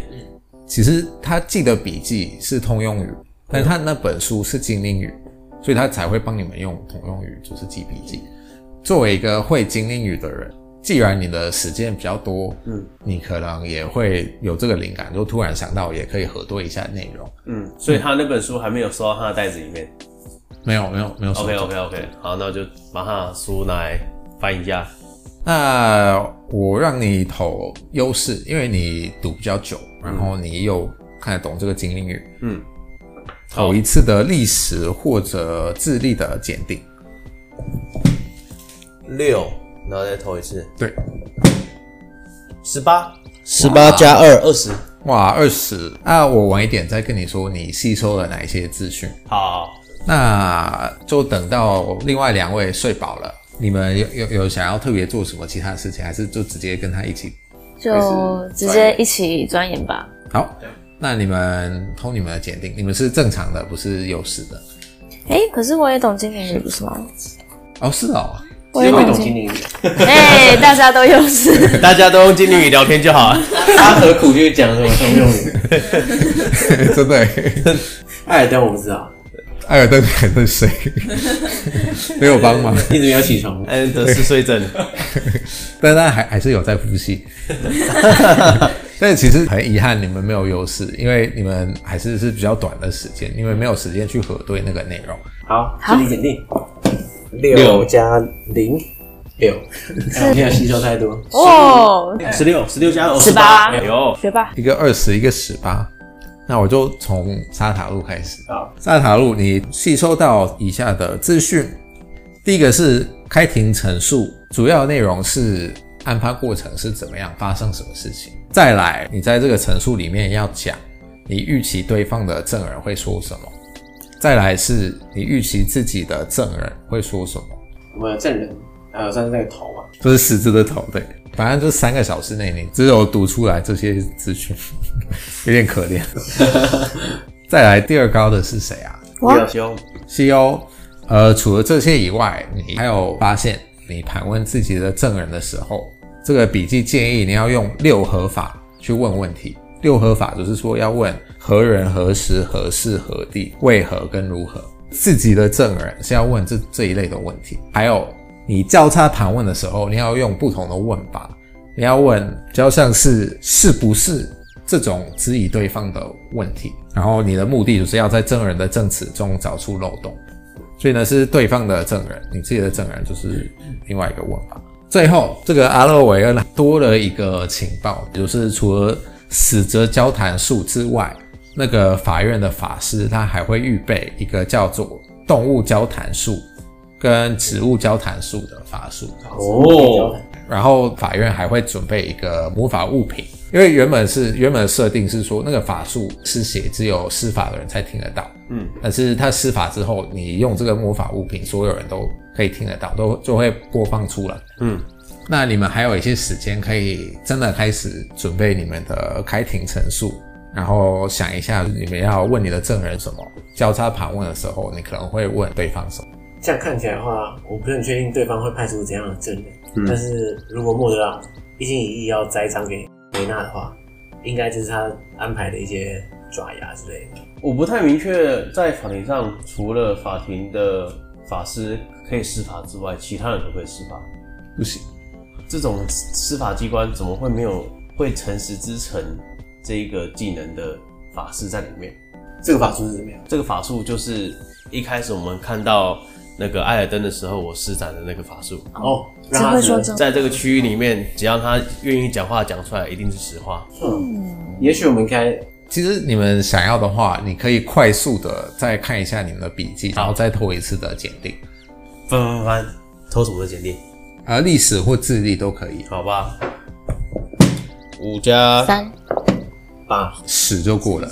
[0.66, 3.10] 其实他记的笔记是通用语，
[3.50, 5.14] 但他那本书是精灵语，
[5.62, 8.22] 所以他才会帮你们用通用语，就是记笔记。
[8.84, 10.50] 作为一个会精灵语的人。
[10.84, 19.90] 既然你的时间比较多，嗯，你可能也会有这个灵感，就突然想到也可以核对一下内容，嗯，所以他那本书还没有收到他的袋子里面，
[20.66, 21.44] 没有，没有，没有收。
[21.44, 23.98] OK OK OK，好，那我就把他的书拿来
[24.42, 24.86] 翻一下。
[25.46, 30.90] 那我让你投优势，因为你读比较久，然后你又
[31.22, 32.62] 看得懂这个精灵语，嗯，
[33.50, 36.82] 投一次的历史或者智力的检定，
[39.08, 39.48] 六。
[39.90, 40.94] 然后再投一次，对，
[42.64, 44.72] 十八，十八加二，二十，
[45.06, 45.92] 哇，二十。
[46.04, 49.10] 那我晚一点再跟你说，你吸收了哪一些资讯？
[49.28, 49.74] 好，
[50.08, 57.34] 那就等到另外两位睡饱了，你们有有有想要特别做什么其他的事情，还是就直接跟他一起？
[57.78, 60.08] 就直接一起钻研吧。
[60.32, 60.58] 好，
[60.98, 64.62] 那你们投你们的检定，你们是正常的，不是优势的。
[65.28, 66.98] 哎，可是我也懂精灵语，不是吗？
[67.82, 68.36] 哦，是哦。
[68.74, 69.52] 我也懂精灵语，
[69.84, 73.40] 哎，大家都有事， 大家都用精灵语聊天就好了。
[73.78, 75.54] 他何苦去讲什么通用语？
[76.96, 77.28] 真的，
[78.26, 79.12] 艾尔登我不知道，
[79.68, 80.68] 艾尔登还是谁？
[82.20, 84.60] 没有帮忙，一直没有起床，艾尔登是睡症，
[85.80, 87.24] 但他还还是有在呼吸。
[89.00, 95.16] 但其实很遗憾，你们没有优势，因为你们还是是比较短的时间，因为没有时间去核对那个内容。
[95.46, 96.44] 好，智力检定。
[97.34, 98.20] 六加
[98.54, 98.78] 零，
[99.38, 99.54] 六。
[100.34, 102.18] 没有吸收太多哦。
[102.32, 103.76] 十六，十六加二，十八。
[103.78, 104.52] 有学霸。
[104.56, 105.88] 一个二十，一个十八。
[106.48, 108.44] 那我就从沙塔路开始。
[108.48, 111.66] 好，沙塔路，你吸收到以下的资讯。
[112.44, 118.34] 第一个是开庭陈述，主要内容是案发过程是怎么样，发生什么事情。
[118.52, 120.76] 再来，你在这个陈述里面要讲，
[121.28, 123.52] 你预期对方的证人会说什么。
[124.24, 127.46] 再来是你预期自己的证人会说什么？
[127.98, 128.56] 我们的证人
[128.94, 129.84] 还有算是那个头嘛？
[130.00, 131.04] 就是十字的头，对。
[131.34, 134.56] 反正就三个小时内，你只有读出来这些资讯，
[135.46, 136.02] 有点可怜。
[137.50, 138.98] 再来第二高的是谁啊？
[139.20, 139.76] 我西欧。
[140.08, 140.68] 西欧。
[141.10, 143.60] 呃，除了这些以外，你还有发现，
[143.90, 145.92] 你盘问自己的证人的时候，
[146.26, 149.58] 这个笔记建议你要用六合法去问问题。
[149.84, 154.60] 六合法就是说要问何人、何时、何事、何地、为何跟如何。
[154.90, 157.60] 自己的证人是要问这这一类的问题。
[157.72, 158.08] 还有
[158.48, 161.30] 你交叉盘问的时候，你要用不同的问法。
[161.76, 164.30] 你要问比较像是是不是，
[164.66, 170.16] 这种质疑对方的问题，然后你的目的就是要在证人的证词中找出漏洞。
[170.78, 173.52] 所以呢，是对方的证人，你自己的证人就是
[173.88, 174.62] 另外一个问法。
[174.88, 178.96] 最后，这个阿勒维恩多了一个情报，就是除了
[179.34, 181.14] 死者交谈术之外，
[181.56, 186.38] 那个法院的法师他还会预备一个叫做动物交谈术
[187.00, 189.10] 跟植物交谈术的法术。
[189.38, 190.16] 哦，
[190.48, 193.26] 然后法院还会准备一个魔法物品。
[193.52, 204.82] 因为原本是原本的设定是说，那个法术是写只有施法的人才听得到，嗯，但是他施法之后，你用这个魔法物品，所有人都可以听得到，都就会播放出来，嗯，
[205.30, 210.14] 那你们还有一些时间可以真的开始准备你们的开庭陈述，
[210.54, 216.08] 然后想一下你们要问你的证人什么，交叉盘问的时候，你可能会问对方什么。
[216.42, 221.22] 这样看起来的话，我不是很确定对方会派出怎样的证人，嗯，但是如果莫德朗
[221.58, 222.88] 一心一意要栽赃给。
[223.16, 223.72] 维纳的话，
[224.24, 227.22] 应该就是他安排的一些爪牙之类的。
[227.44, 230.92] 我不太明确，在法庭上除了法庭的
[231.30, 231.78] 法师
[232.10, 234.02] 可以施法之外，其他人都可以施法。
[234.58, 234.82] 不行，
[235.54, 239.00] 这种司法机关怎么会没有会诚实之城
[239.64, 240.78] 这一个技能的
[241.14, 241.94] 法师在里面？
[242.44, 243.20] 这个法术是怎么样？
[243.28, 244.36] 这个法术就是
[244.72, 246.00] 一开始我们看到。
[246.36, 249.96] 那个艾尔登的时候，我施展的那个法术哦，只会说真。
[249.96, 253.68] 在这个区域里面，只要他愿意讲话，讲出来一定是实话。
[253.84, 255.40] 嗯，也许我们该，
[255.70, 261.36] 其实你们想要的话，你可以快速的再看一下你们的笔记，然后再投一次的检定。
[262.10, 262.66] 翻翻翻，
[263.12, 263.78] 投什么的检定？
[264.26, 265.86] 啊，历史或智力都可以。
[265.90, 266.38] 好吧，
[268.00, 268.92] 五加三
[269.88, 271.10] 八十就过了。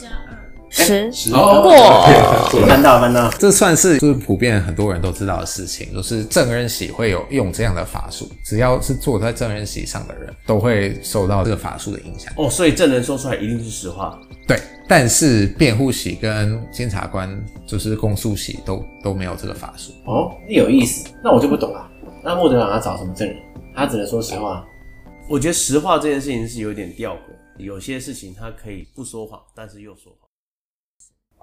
[0.73, 1.73] 十十过，
[2.65, 12.31] 翻到翻到，这算是就是普遍很多人都知道的事情，就是证人席会有用这样的法术，只要是坐在证人席上的人都会受到这个法术的影响。
[12.37, 14.17] 哦，所以证人说出来一定是实话。
[14.47, 17.29] 对，但是辩护席跟检察官
[17.67, 19.91] 就是公诉席都都没有这个法术。
[20.05, 21.85] 哦，那有意思，那我就不懂了。
[22.23, 23.37] 那莫德朗他找什么证人？
[23.75, 24.65] 他只能说实话。
[25.29, 27.19] 我觉得实话这件事情是有点吊诡，
[27.57, 30.29] 有些事情他可以不说谎，但是又说谎。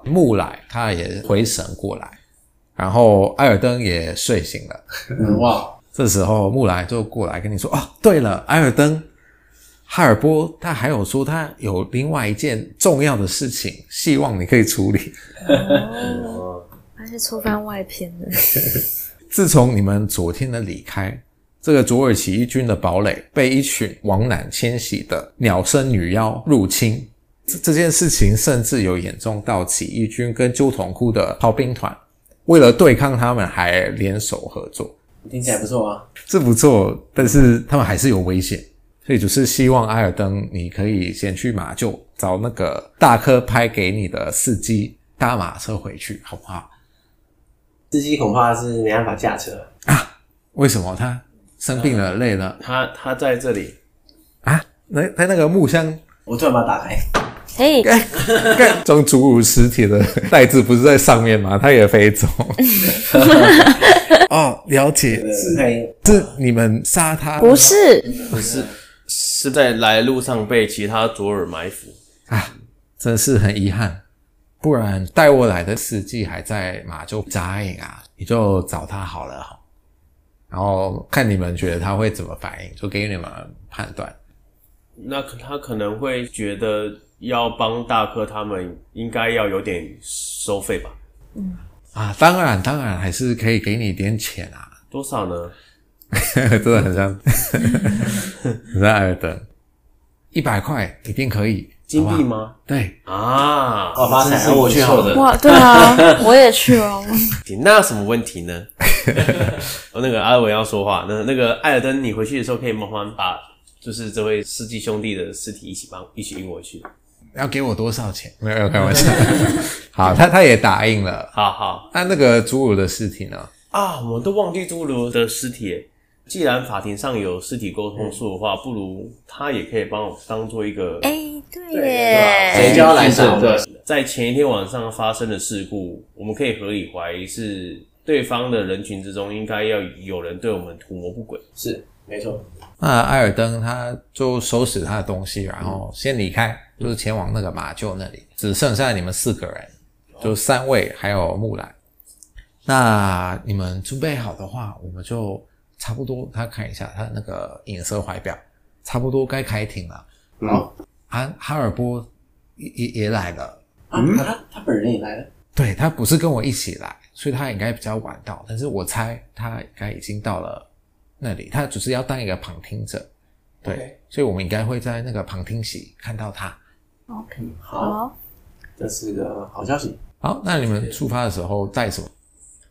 [0.05, 2.19] 木莱他也回神过来，
[2.77, 5.37] 然后艾尔登也睡醒了。
[5.38, 5.75] 哇！
[5.93, 9.03] 这时候木莱就过来跟你说：“哦，对了，艾尔登，
[9.85, 15.12] 哈尔波他还有说他有另外一件重要的事情，希望你可以处理。”
[16.25, 16.62] 哦，
[16.97, 18.29] 他是触犯外篇的。
[19.31, 21.21] 自从你们昨天的离开，
[21.61, 27.07] 这个卓尔起义军的堡垒被一群往南迁徙的鸟身女妖入侵。
[27.62, 31.97] 这件事情甚至有严重到起义军跟鸠筒窟的炮兵团
[32.45, 34.95] 为了对抗他们还联手合作，
[35.31, 36.05] 听起来不错啊。
[36.27, 38.62] 这不错，但是他们还是有危险，
[39.07, 46.71] 所以就是希望艾尔登你可以先去马厩找那个大科拍给你的司机搭马车回去，好不好？
[47.90, 49.53] 司机恐怕是没办法驾车
[49.87, 50.18] 啊？
[50.53, 50.94] 为什么？
[50.98, 51.20] 他
[51.59, 52.57] 生病了，累了？
[52.61, 53.74] 他他在这里
[54.42, 54.61] 啊？
[54.88, 56.96] 那他那个木箱，我突然把它打开。
[57.57, 57.83] 嘿，
[58.85, 61.59] 装侏儒尸体的袋子不是在上面吗？
[61.61, 62.29] 它也飞走。
[64.31, 65.57] 哦，了解，是
[66.05, 67.40] 是你们杀他？
[67.40, 68.62] 不是，不是，
[69.09, 71.88] 是在来路上被其他左耳埋伏
[72.29, 72.55] 啊！
[72.98, 74.03] 真是很遗憾，
[74.61, 79.59] 不然带我来的司机还在马就扎营啊，你就找他好了，
[80.49, 83.31] 然后看你们觉得他会怎么反应，就给你们
[83.71, 84.14] 判断。
[84.94, 86.92] 那他可能会觉得。
[87.21, 90.88] 要帮大哥他们，应该要有点收费吧？
[91.35, 91.59] 嗯
[91.92, 94.71] 啊，当然当然，还是可以给你点钱啊。
[94.88, 95.51] 多少呢？
[96.33, 97.12] 真的很像，
[98.73, 99.37] 很像艾尔登，
[100.31, 101.68] 一百块一定可以。
[101.88, 102.55] 金币吗？
[102.66, 105.14] 对啊，我发财，我去好的。
[105.14, 107.03] 哇，对啊，我也去哦。
[107.64, 108.66] 那有什么问题呢？
[109.92, 113.38] 哦，那个阿伟要说话，那那个艾尔登，你回去的时候可以麻烦把，
[113.81, 116.83] 就是这位司机兄弟的尸体一起帮一起运回去。
[117.35, 118.31] 要给我多少钱？
[118.38, 119.11] 没有，开玩笑。
[119.90, 121.27] 好，他他也答应了。
[121.33, 123.48] 好好，那那个侏儒的尸体呢？
[123.70, 125.88] 啊，我们都忘记侏儒的尸体。
[126.29, 130.99] 既然法庭上有尸体沟通术的话，不如他也可以帮我当做一个。
[131.03, 133.59] 哎、欸，对耶，谁叫来上的？
[133.85, 141.41] 在前一天晚上发生的事故，我们可以合理怀疑是对方的人群之中应该要有人对我们图谋不轨。
[141.55, 142.45] 是，没错。
[142.79, 146.57] 那艾尔登他就收拾他的东西，然后先离开。
[146.79, 149.69] 就是前往那个马厩那里，只剩下你们四个人，
[150.23, 151.75] 就三位还有木兰。
[152.64, 155.45] 那你们准备好的话，我们就
[155.79, 156.29] 差不多。
[156.33, 158.37] 他看一下他那个银色怀表，
[158.85, 160.07] 差不多该开庭了。
[160.41, 160.75] 好，
[161.09, 162.07] 啊，哈尔波
[162.57, 163.62] 也也也来了。
[163.88, 165.27] 啊，他他本人也来了。
[165.55, 168.45] 对，他不是跟我一起来，所以他应该比较晚到。
[168.49, 170.64] 但是我猜他应该已经到了
[171.19, 173.05] 那里，他只是要当一个旁听者。
[173.61, 173.95] 对，Okay.
[174.09, 176.57] 所以我们应该会在那个旁听席看到他。
[177.07, 178.17] OK，好，
[178.77, 179.99] 这是个好消息。
[180.21, 182.09] 好，那你们出发的时候带什么？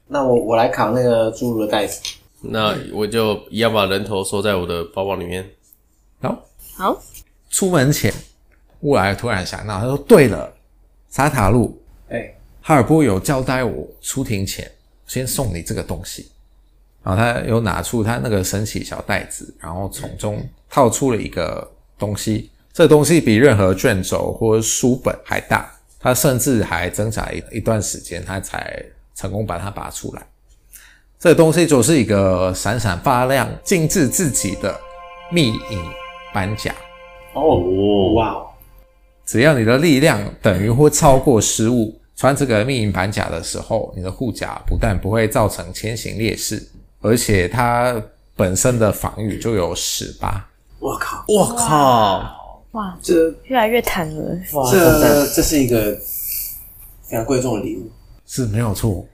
[0.07, 2.01] 那我我来扛那个侏儒的袋子。
[2.41, 5.47] 那我就一样把人头收在我的包包里面。
[6.21, 6.45] 好，
[6.75, 7.01] 好。
[7.49, 8.13] 出门前，
[8.81, 10.53] 乌来突然想到，他说：“对了，
[11.09, 12.33] 沙塔路。”哎。
[12.61, 14.69] 哈尔波有交代我出庭前
[15.05, 16.29] 先送你这个东西，
[17.01, 21.65] 然后他又拿出他那个神奇小袋子，然后从中套出了一个
[21.97, 22.51] 东西。
[22.73, 28.83] 这个东西比任何卷轴或书本还大，他甚至还挣扎一一段时间，他才
[29.15, 30.27] 成功把它拔出来。
[31.19, 34.79] 这个东西就是一个闪闪发亮、精致自己的
[35.31, 35.91] 秘影
[36.33, 36.73] 板甲。
[37.33, 38.45] 哦，哇！
[39.25, 41.99] 只要你的力量等于或超过十五。
[42.15, 46.67] 穿这个秘银板甲的时候，你的护甲不但不会造成前行劣势，
[46.99, 48.01] 而且它
[48.35, 50.49] 本身的防御就有十八。
[50.79, 51.23] 我靠！
[51.27, 52.63] 我靠！
[52.71, 54.35] 哇，这越来越坦了。
[54.53, 55.95] 哇，这这是一个
[57.03, 57.87] 非常贵重的礼物，
[58.25, 59.05] 是没有错。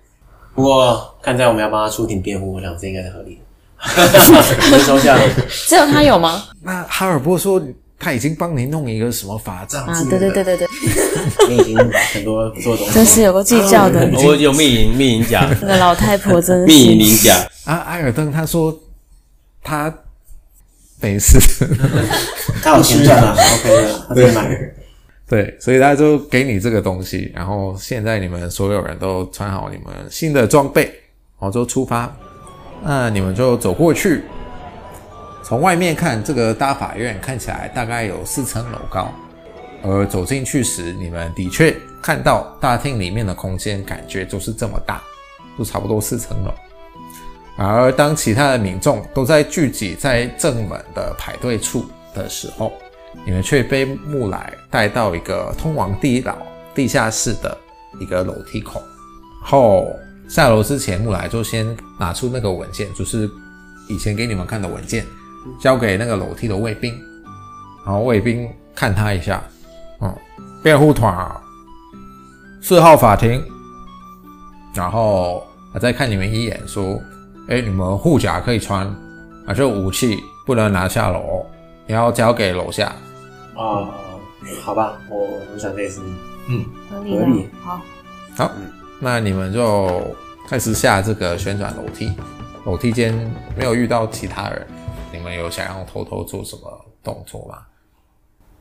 [0.56, 3.42] 不过看在我们要帮他出庭辩护，我想这应该是合理的。
[4.72, 5.22] 我收下了。
[5.68, 6.44] 只有他有吗？
[6.62, 7.62] 那哈尔波说。
[8.00, 10.04] 他已经帮你弄一个什么法杖啊？
[10.10, 10.68] 对对对对对，
[11.48, 14.06] 你已经把很多做东西，真是有个计较的。
[14.16, 17.78] 我有秘银秘银甲， 那个老太婆真是秘银甲啊！
[17.88, 18.78] 艾尔登他说
[19.64, 19.94] 他
[21.00, 21.40] 没事，
[22.62, 24.74] 他有钱赚啊，OK 的，他可以买。
[25.34, 27.32] 对，所以他就给你这个东西。
[27.34, 32.16] 然后现在你们所有人都穿好你们新的装备，然后就出发。
[32.84, 34.22] 那你们就走过去。
[35.44, 39.12] 从外面看，这个大法院看起来大概有四层楼高，
[39.82, 45.02] 而走进去时，你们的确看到大厅里面的空间，感觉就是这么大，
[45.58, 46.54] 就差不多四层楼。
[47.58, 52.72] 而当其他的民众都在聚集在正门的排队处的时候，
[53.26, 56.36] 你们却被木来带到一个通往地牢、
[56.74, 57.58] 地下室的
[58.00, 58.82] 一个楼梯口。
[59.42, 59.88] 后
[60.30, 63.30] 下楼之前，木来就先拿出那个文件，就是
[63.90, 65.06] 以前给你们看的文件。
[65.60, 66.98] 交给那个楼梯的卫兵，
[67.86, 69.44] 然后卫兵看他一下，
[70.00, 70.16] 嗯，
[70.64, 71.30] 辩护团
[72.62, 73.44] 四号法庭，
[74.74, 76.98] 然后他再看你们一眼，说
[77.50, 78.88] ：“哎，你们护甲可以穿，
[79.46, 81.46] 啊，这武器不能拿下楼，
[81.86, 82.96] 你要交给楼下。”
[83.56, 83.94] 啊，
[84.62, 86.02] 好吧，我我想这也是，
[86.48, 87.82] 嗯，合理，合理，好，
[88.36, 88.52] 好，
[89.00, 90.02] 那你们就
[90.48, 92.12] 开始下这个旋转楼梯，
[92.66, 93.14] 楼梯间
[93.56, 94.66] 没有遇到其他人。
[95.12, 97.60] 你们有想要偷偷做什么动作吗？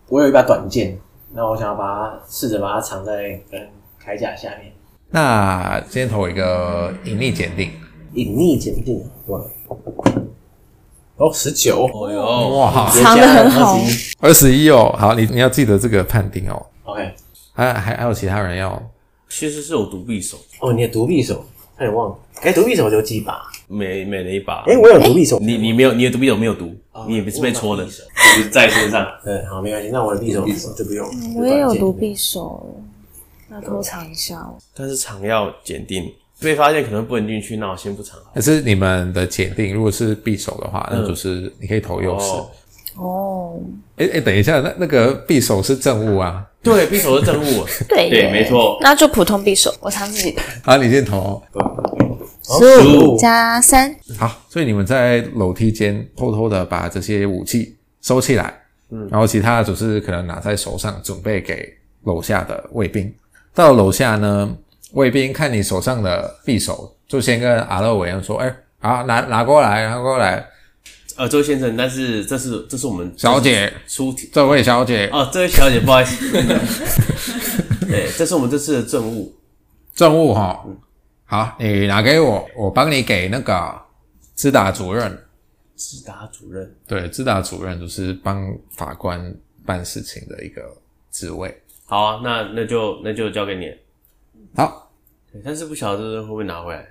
[0.08, 0.98] 我有一把短剑，
[1.32, 3.60] 那我想要把它试着把它藏在跟
[4.04, 4.70] 铠甲下面。
[5.08, 7.70] 那先投一个隐匿鉴定。
[8.12, 9.40] 隐匿鉴定，哇！
[11.16, 13.78] 哦，十九，哦哟，哇，藏得很好，
[14.20, 14.94] 二十一哦。
[14.98, 16.66] 好，你你要记得这个判定哦。
[16.84, 17.12] OK，
[17.52, 18.82] 还还还有其他人要？
[19.28, 21.44] 其实是有独臂手哦，你的独臂手，
[21.76, 22.18] 差点忘了。
[22.42, 23.40] 哎，独臂手就几把。
[23.68, 29.06] 每每了一把，哎、欸，我有独臂手，你你没有，你的独臂手没有毒，哦、你也不是被戳的，就是在身上。
[29.24, 31.08] 对， 好，没关系，那我的匕首就不用。
[31.36, 32.68] 我也有独臂手，
[33.48, 34.58] 那偷藏一下哦。
[34.74, 38.18] 但是藏要检定，被发现可能不能进去，那我先不藏。
[38.34, 42.50] 可是你们的检定，如果是匕首的话，那就是你可以投右手。
[42.96, 43.60] 哦。
[43.96, 46.44] 哎哎，等一下，那那个匕首是证物啊？
[46.62, 47.64] 对，匕首是证物。
[47.88, 48.78] 对对，没错。
[48.80, 50.42] 那就普通匕首，我藏自己的。
[50.62, 51.42] 好，你先投。
[52.44, 58.52] 十五加三，好，所以你们在楼梯间偷偷的把这些武器收起来，
[58.90, 63.10] 嗯，然后其他的只是可能拿在手上，准备给楼下的卫兵。
[63.54, 64.56] 到了楼下呢，
[64.92, 70.48] 卫兵看你手上的匕首，就先跟阿勒维恩说：“哎、欸，好，拿拿过来，拿过来。”
[71.16, 76.26] 呃，这位先生，但是这是这是我们小姐出题，这位小姐哦，这位小姐，不好意思，
[77.86, 79.34] 对，这是我们这次的政务，
[79.94, 80.64] 政务哈。
[81.24, 83.80] 好，你拿给我，我帮你给那个
[84.34, 85.18] 知达主任。
[85.74, 89.34] 知达主任，对，知达主任就是帮法官
[89.66, 90.62] 办事情的一个
[91.10, 91.52] 职位。
[91.86, 93.66] 好啊，那那就那就交给你。
[94.54, 94.90] 好，
[95.44, 96.86] 但是不晓得这会不会拿回来？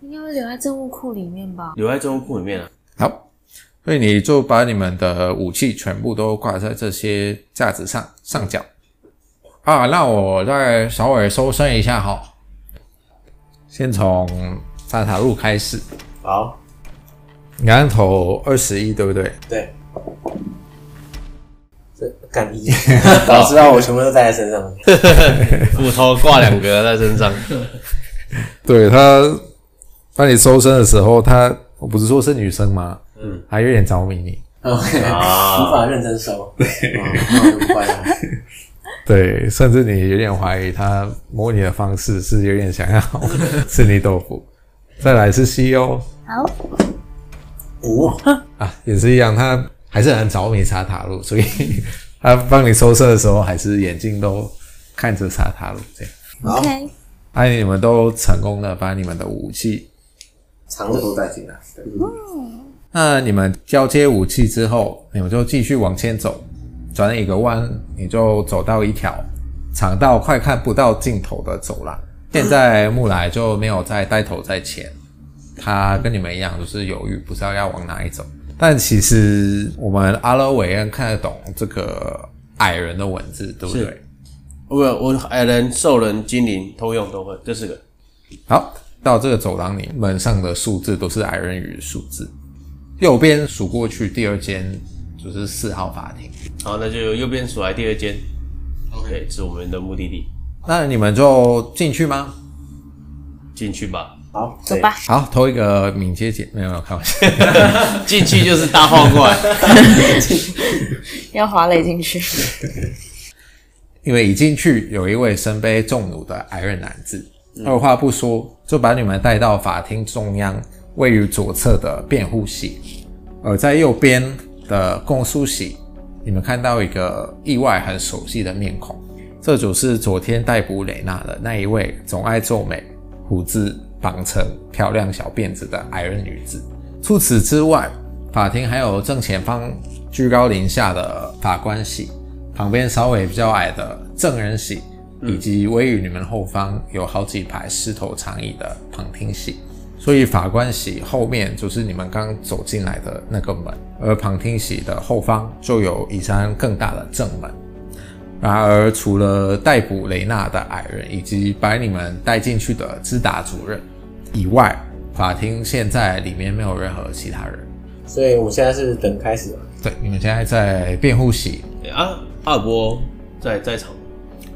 [0.00, 1.72] 应该会留在证物库里面吧？
[1.76, 2.70] 留在证物库里面啊。
[2.96, 3.30] 好，
[3.84, 8.64] 所以你就把你们的武器全部都挂在这些架子上上角。
[9.62, 12.22] 啊，那我再稍微搜身一下哈。
[13.66, 14.28] 先从
[14.86, 15.80] 沙塔路开始。
[16.22, 16.60] 好，
[17.56, 19.32] 你刚刚投二十一，对不对？
[19.48, 19.74] 对。
[22.34, 22.70] 这干一，
[23.26, 24.74] 早知道我全部都带在身上，
[25.72, 27.32] 斧头挂两个在身上。
[28.66, 29.22] 对，他
[30.16, 32.98] 帮你搜身的时候，他我不是说是女生吗？
[33.22, 34.38] 嗯，还有点着迷你。
[34.62, 36.52] OK，无法认真收。
[36.56, 36.66] 对，
[37.30, 38.02] 那乖啊。
[39.06, 43.00] 对，甚至你有点怀疑他摸你的方式是有点想要
[43.68, 44.44] 吃你豆腐。
[44.98, 46.46] 再来是 CEO，好，
[47.82, 48.06] 五
[48.56, 51.44] 啊，也是一样，他还是很着迷查塔路，所以
[52.24, 54.50] 他帮你收色的时候，还是眼睛都
[54.96, 56.56] 看着沙塔路这样。
[56.56, 56.90] OK，
[57.34, 59.90] 哎，你们都成功的把你们的武器
[60.66, 61.54] 藏着都带进来。
[61.76, 66.42] 嗯，那你们交接武器之后，你们就继续往前走。
[66.94, 69.14] 转了一个弯，你就走到一条
[69.74, 71.94] 长到快看不到尽头的走廊。
[72.32, 74.90] 现在木来就没有再带头在前，
[75.58, 78.24] 他跟你们一样，就是犹豫，不知道要往哪里走。
[78.56, 82.28] 但其实我们阿拉维恩看得懂这个
[82.58, 84.00] 矮人的文字，对不对？
[84.68, 87.78] 我我矮人、兽人、精灵通用都会，这四个。
[88.46, 92.30] 好，到这个走廊里，门上的数字都是矮人语的数字。
[93.00, 94.80] 右边数过去，第二间
[95.22, 96.30] 就是四号法庭。
[96.64, 98.16] 好，那就右边数来第二间
[98.92, 100.26] ，OK，是我们的目的地。
[100.66, 102.32] 那你们就进去吗？
[103.54, 104.16] 进去吧。
[104.34, 104.90] 好，走吧。
[104.90, 107.24] 好，投一个敏捷姐，没有没有开玩笑。
[108.04, 109.36] 进去就是大炮过来，
[111.32, 112.20] 要滑垒进去。
[114.02, 117.24] 因为一进去，有一位身背重弩的矮人男子，
[117.56, 120.60] 嗯、二话不说就把你们带到法庭中央，
[120.96, 123.06] 位于左侧的辩护席，
[123.44, 124.20] 而在右边
[124.68, 125.76] 的公诉席。
[126.24, 129.00] 你们看到一个意外很熟悉的面孔，
[129.40, 132.82] 这就是昨天逮捕蕾娜的那一位总爱皱眉、
[133.28, 136.62] 胡子绑成漂亮小辫子的矮人女子。
[137.02, 137.90] 除此之外，
[138.34, 139.72] 法庭还有正前方
[140.10, 142.10] 居高临下的法官席，
[142.54, 144.82] 旁边稍微比较矮的证人席，
[145.22, 149.56] 以及位于你们后方有好几排狮头长椅的旁听席。
[149.98, 157.50] 所以法官席后面就是你们刚走进来的那个门，而旁听席的后方就有一扇更大的正门。
[158.40, 163.80] 然而，除了逮捕雷娜的矮人以及把你们带进去的兹达主任
[164.34, 164.78] 以外，
[165.14, 167.58] 法庭现在里面没有任何其他人。
[168.06, 169.58] 所以我们现在是等开始了。
[169.82, 171.64] 对，你们现在在辩护席。
[171.90, 173.00] 啊，阿尔波
[173.40, 173.90] 在在场，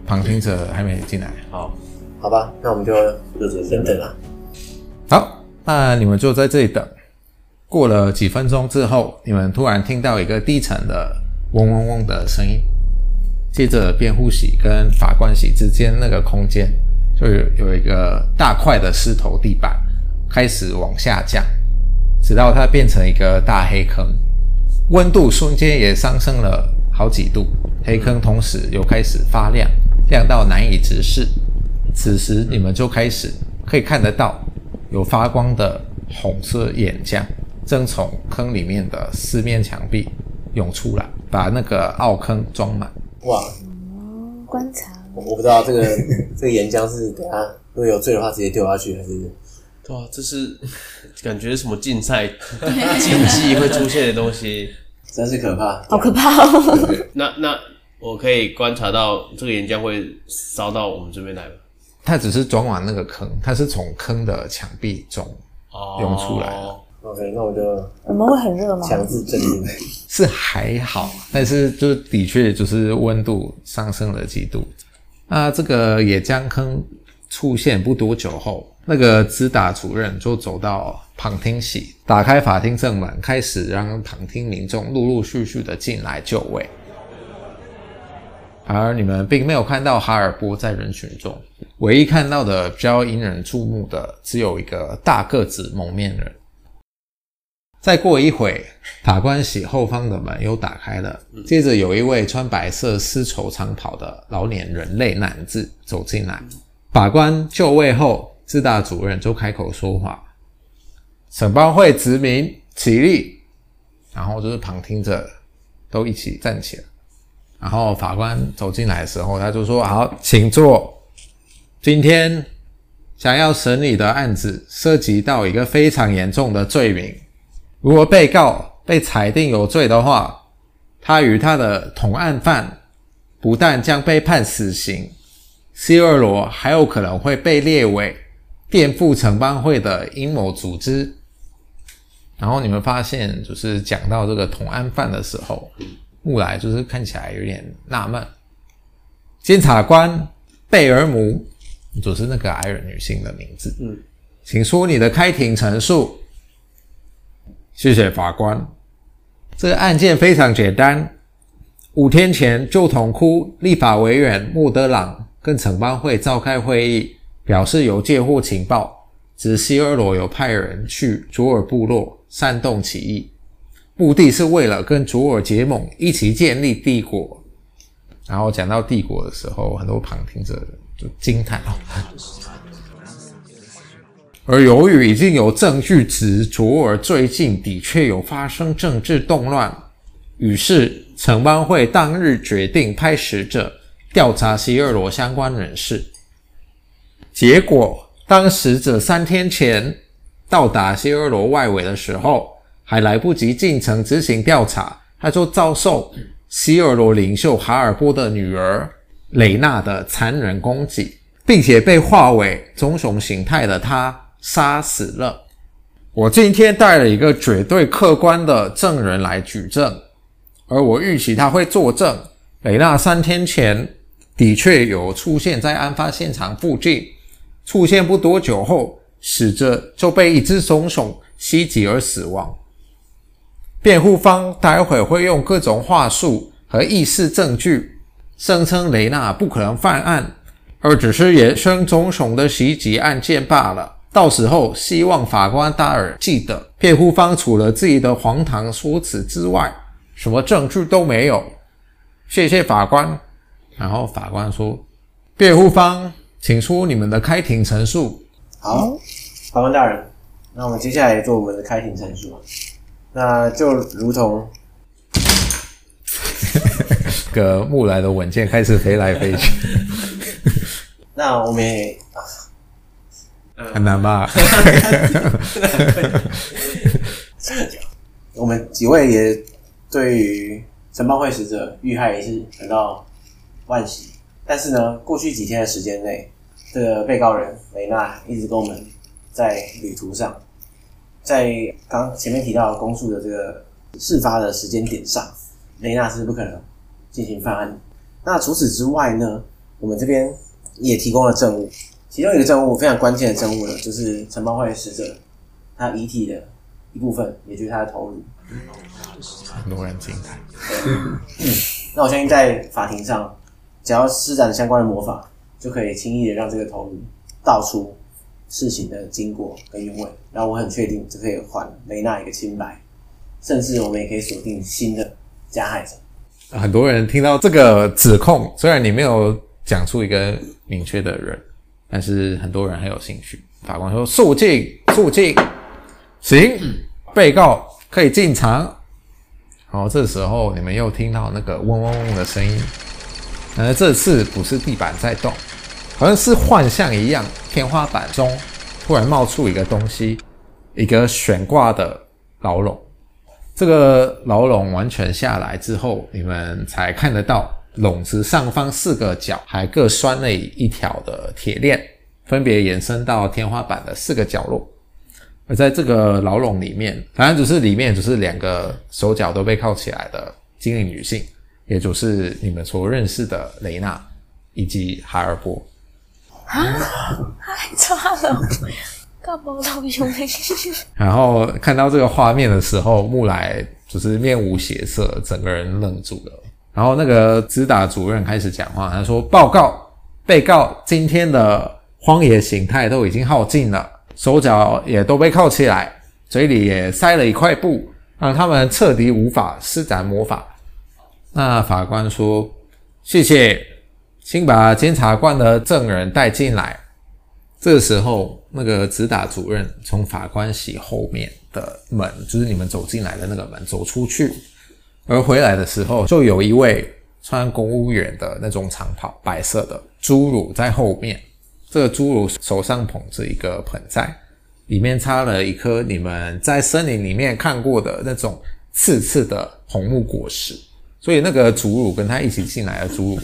[0.07, 1.29] 旁听者还没进来。
[1.51, 1.73] 好，
[2.21, 2.93] 好吧，那我们就
[3.65, 4.15] 先等了。
[5.09, 5.35] 好。
[5.65, 6.83] 那你们就在这里等。
[7.67, 11.15] 过了几分钟之后，你们突然听到一个低沉的
[11.53, 12.63] 嗡嗡嗡的声音。
[13.53, 16.73] 接着，辩护席跟法官席之间那个空间
[17.19, 19.77] 就有有一个大块的石头地板
[20.31, 21.45] 开始往下降，
[22.23, 24.15] 直到它变成一个大黑坑，
[24.91, 27.47] 温度瞬间也上升了好几度。
[27.85, 29.69] 黑坑同时又开始发亮，
[30.11, 31.27] 亮到难以直视。
[31.95, 33.33] 此时，你们就开始
[33.67, 34.39] 可以看得到。
[34.91, 35.79] 有发光的
[36.11, 37.23] 红色岩浆
[37.67, 40.09] 正从坑里面的四面墙壁
[40.55, 42.91] 涌出来，把那个凹坑装满。
[43.25, 43.43] 哇！
[44.47, 44.91] 观察，
[45.27, 45.83] 我不知道这个
[46.37, 47.39] 这个岩浆是等下
[47.75, 49.09] 如果有罪的话直接丢下去，还是？
[49.85, 50.55] 对啊，这是
[51.23, 52.27] 感觉什么竞赛
[53.01, 54.69] 竞技会出现的东西，
[55.13, 56.95] 真是可怕，好可怕哦！
[57.15, 57.59] 那那
[57.99, 61.53] 我可以观察到这个岩浆会烧到我们这边来吗？
[62.05, 65.27] 它只是装往那个坑，它是从坑的墙壁中
[66.01, 66.67] 涌出来的。
[66.67, 66.77] Oh.
[67.03, 67.63] OK，那我就
[68.05, 68.87] 我们会很热吗？
[68.87, 69.65] 强制镇定
[70.09, 74.67] 是还好，但是就是的确就是温度上升了几度。
[75.29, 76.83] 那这个野江坑
[77.29, 86.67] 出现不多久后，那个兹达主任就走到旁听席，打开法庭正门，开始让旁听民众陆陆续续的进来就位。
[88.67, 91.39] 而你们并没有看到哈尔波在人群中，
[91.79, 96.33] 唯一看到的比较引人注目的，只有一个大个子蒙面人。
[97.81, 98.65] 再过一会，
[99.03, 106.43] 法官席后方的门又打开了，接着有一位穿白色丝绸长袍的老年人类男子走进来。
[106.93, 110.23] 法官就位后，兹达主任就开口说话
[111.31, 113.39] ：“审判会殖民起立。”
[114.13, 115.29] 然后就是旁听者
[115.89, 116.83] 都一起站起来。
[117.61, 120.93] 然后法官走进来的时候，他就说：“好，请坐。
[121.81, 122.45] 今天
[123.17, 127.15] 想要审理的案子涉及到一个非常严重的罪名。
[127.81, 130.43] 如果被告被裁定有罪的话，
[131.01, 132.81] 他与他的同案犯
[133.41, 135.11] 不但将被判死刑
[135.75, 138.17] ，C 二罗还有可能会被列为
[138.69, 141.15] 颠覆城邦会的阴谋组织。
[142.37, 145.71] 然后你们发现，就是讲到这个同案犯的时候。”
[146.21, 148.23] 木来就是看起来有点纳闷。
[149.41, 150.29] 监察官
[150.69, 151.43] 贝尔姆，
[152.03, 153.75] 就是那个矮人女性的名字。
[153.81, 153.97] 嗯，
[154.45, 156.21] 请说你的开庭陈述。
[157.79, 158.67] 谢谢法官。
[159.57, 161.17] 这个案件非常简单。
[161.95, 167.15] 五天前，旧铜窟立法委员莫德朗跟城邦会召开会议，
[167.45, 173.31] 表示有接获情报，指西尔罗有派人去卓尔部落煽动起义，
[173.95, 177.41] 目的是为了跟卓尔结盟，一起建立帝国。
[178.27, 180.61] 然后讲到帝国的时候，很多旁听者
[180.97, 181.79] 就惊叹哦。
[184.51, 189.71] 而由于已经有证据指卓尔最近的确有发生政治动乱，
[190.39, 193.71] 于是城邦会当日决定派使者
[194.11, 196.03] 调查西尔罗相关人士。
[197.31, 199.95] 结果，当使者三天前
[200.49, 202.51] 到达西尔罗外围的时候，
[202.85, 206.11] 还来不及进城执行调查，他就遭受。
[206.49, 208.89] 西尔罗领袖哈尔波的女儿
[209.33, 215.43] 雷娜的残忍攻击，并且被化为棕熊形态的他杀死了。
[216.13, 220.01] 我今天带了一个绝对客观的证人来举证，
[220.67, 222.19] 而我预期他会作证。
[222.63, 223.95] 雷娜三天前
[224.37, 227.07] 的确有出现在案发现场附近，
[227.65, 232.53] 出现不多久后，死者就被一只棕熊袭击而死亡。
[233.81, 237.93] 辩护方待会会用各种话术和意识证据，
[238.37, 240.35] 声称雷娜不可能犯案，
[240.81, 243.98] 而只是野生棕熊的袭击案件罢了。
[244.13, 249.73] 到时候，希望法官大人记得，辩护方除了自己的荒唐说辞之外，
[250.15, 251.43] 什么证据都没有。
[252.29, 253.19] 谢谢法官。
[253.77, 254.77] 然后法官说
[255.39, 258.21] ：“辩护方，请出你们的开庭陈述。”
[258.59, 258.99] 好，
[259.53, 260.05] 法官大人，
[260.53, 262.37] 那我们接下来做我们的开庭陈述。
[263.13, 264.49] 那就如同，
[267.31, 269.53] 个木来的文件开始飞来飞去。
[271.15, 271.97] 那我们也
[273.75, 274.29] 很难吧？
[278.35, 279.45] 我们几位也
[279.91, 283.05] 对于城邦会使者遇害也是感到
[283.67, 284.11] 惋惜。
[284.47, 286.31] 但是呢，过去几天的时间内，
[286.73, 288.87] 这个被告人雷娜一直跟我们
[289.33, 290.35] 在旅途上。
[291.23, 291.53] 在
[291.89, 293.65] 刚前面提到公诉的这个
[293.99, 295.29] 事发的时间点上，
[295.81, 296.63] 雷娜是不可能
[297.11, 297.79] 进行犯案。
[298.25, 299.43] 那除此之外呢，
[299.81, 300.33] 我们这边
[300.77, 301.69] 也提供了证物，
[302.19, 305.05] 其中一个证物非常关键的证物呢，就是城邦会使者
[305.77, 306.49] 他遗体的
[306.93, 308.21] 一部分，也就是他的头颅。
[309.45, 310.37] 很多人惊叹。
[311.95, 313.33] 那我相信在法庭上，
[313.85, 316.97] 只要施展相关的魔法，就可以轻易的让这个头颅
[317.45, 317.97] 道出
[318.49, 322.83] 事情的经过跟原委，然后我很确定这可以还雷娜一个清白，
[323.41, 325.09] 甚至我们也可以锁定新的
[325.49, 325.93] 加害者。
[326.59, 331.41] 很多人听到这个指控，虽然你没有讲出一个明确的人，
[331.91, 333.43] 但是很多人很有兴趣。
[333.63, 335.35] 法官说：“肃静，肃静，
[336.21, 336.59] 行，
[337.15, 338.77] 被告可以进场。”
[339.71, 342.63] 好这时候你们又听到那个嗡嗡嗡的声音，
[343.59, 345.33] 而这次不是地板在动。
[345.97, 348.31] 好像是幻象一样，天花板中
[348.87, 350.17] 突然冒出一个东西，
[350.75, 352.01] 一个悬挂的
[352.41, 352.81] 牢笼。
[353.55, 361.81] 这个牢笼完全下来之后，你们才看得到笼子上方四个角还各拴了一条的铁链，
[362.25, 364.69] 分别延伸到天花板的四个角落。
[365.47, 371.25] 而在这个牢笼里面，反正就是里面就是两个手脚都被铐起来的精灵女性，
[371.67, 373.99] 也就是你们所认识的雷娜
[374.53, 375.67] 以及哈尔波。
[376.47, 376.61] 啊！
[377.41, 378.41] 太差了，
[379.23, 380.27] 大包都用力。
[380.95, 386.43] 然后看到这个画面的时候，木来就是面无血色，整个人愣住了。
[386.79, 389.85] 然后那个指导主任开始讲话，他说：“报告，
[390.25, 391.69] 被告今天的
[391.99, 395.93] 荒野形态都已经耗尽了，手脚也都被铐起来，
[396.29, 400.47] 嘴里也塞了一块布，让他们彻底无法施展魔法。”
[401.35, 402.49] 那法官说
[403.03, 403.61] ：“谢谢。”
[404.23, 406.79] 请把监察官的证人带进来。
[407.61, 414.33] 这时候，那个指导主任从法官席后面的门，就是你们走进来的那个门走出去，
[415.09, 416.89] 而回来的时候，就有一位
[417.23, 421.21] 穿公务员的那种长袍，白色的侏儒在后面。
[421.71, 424.15] 这个侏儒手上捧着一个盆栽，
[424.67, 428.41] 里面插了一颗你们在森林里面看过的那种
[428.73, 430.55] 刺刺的红木果实。
[431.01, 433.19] 所以，那个侏儒跟他一起进来的侏儒。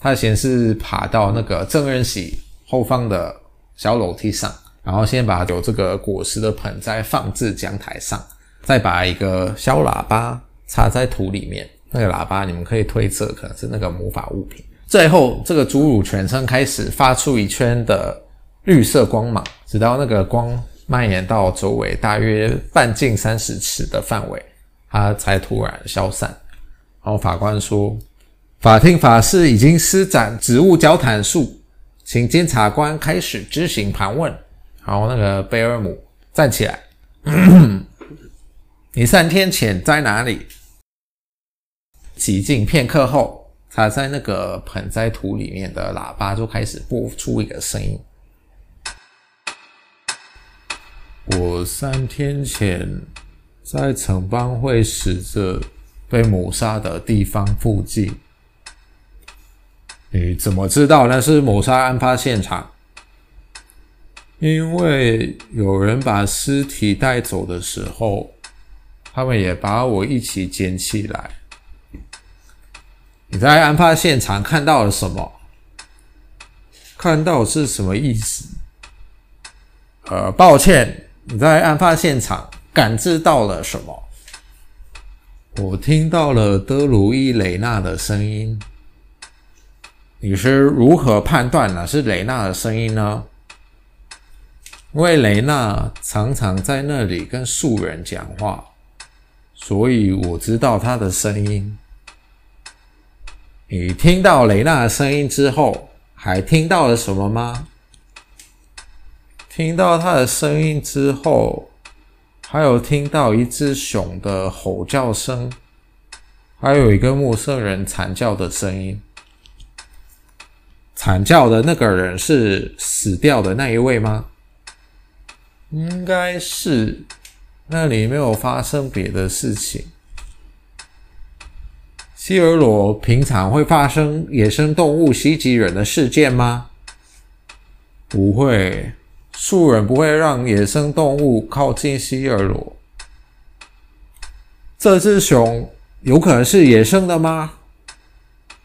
[0.00, 3.34] 他先是爬到那个正人喜后方的
[3.76, 8.22] 小楼梯上，然后先把有这个果实的盆栽放置讲台上，
[8.62, 10.42] 再把一个小喇叭
[10.72, 14.64] 插在土里面，那个喇叭，你们可以推测可能是那个魔法物品。
[14.86, 18.18] 最后，这个侏儒全身开始发出一圈的
[18.64, 24.42] 绿色光芒，直到那个光蔓延到周围大约半径三十尺的范围，
[24.90, 26.34] 它才突然消散。
[27.04, 27.94] 然后法官说
[28.60, 31.60] ：“法庭法师已经施展植物交谈术，
[32.02, 34.34] 请监察官开始执行盘问。”
[34.86, 35.94] 然后那个贝尔姆
[36.32, 36.78] 站起来。
[38.94, 40.46] 你三天前在哪里？
[42.24, 47.98] 洗净片刻后，他在那个盆栽土里面的喇叭就开始播出一个声音。
[51.36, 52.88] 我三天前
[53.64, 55.60] 在城邦会使者
[56.08, 58.14] 被谋杀的地方附近。
[60.10, 62.70] 你怎么知道那是谋杀案发现场？
[64.38, 68.30] 因为有人把尸体带走的时候。
[69.14, 71.41] 他们也把我一起捡起来。
[73.32, 75.32] 你在案发现场看到了什么？
[76.98, 78.44] 看到是什么意思？
[80.04, 84.02] 呃，抱歉，你在案发现场感知到了什么？
[85.56, 88.60] 我听到了德鲁伊·雷纳的声音。
[90.20, 93.24] 你是如何判断那是雷纳的声音呢？
[94.92, 98.62] 因为雷纳常常在那里跟树人讲话。
[99.54, 101.78] 所以我知道他的声音。
[103.74, 107.68] 你听到雷娜的声音之后，还听到了什么吗？
[109.48, 111.70] 听到他的声音之后，
[112.46, 115.50] 还有听到一只熊的吼叫声，
[116.60, 119.00] 还有一个陌生人惨叫的声音。
[120.94, 124.26] 惨叫的那个人是死掉的那一位吗？
[125.70, 127.04] 应该是。
[127.68, 129.86] 那里没有发生别的事情。
[132.24, 136.70] 希尔罗平常会发生野生动物袭击人的事件吗？
[138.06, 138.92] 不会，
[139.32, 142.76] 树人不会让野生动物靠近希尔罗。
[144.78, 145.68] 这只熊
[146.02, 147.54] 有可能是野生的吗？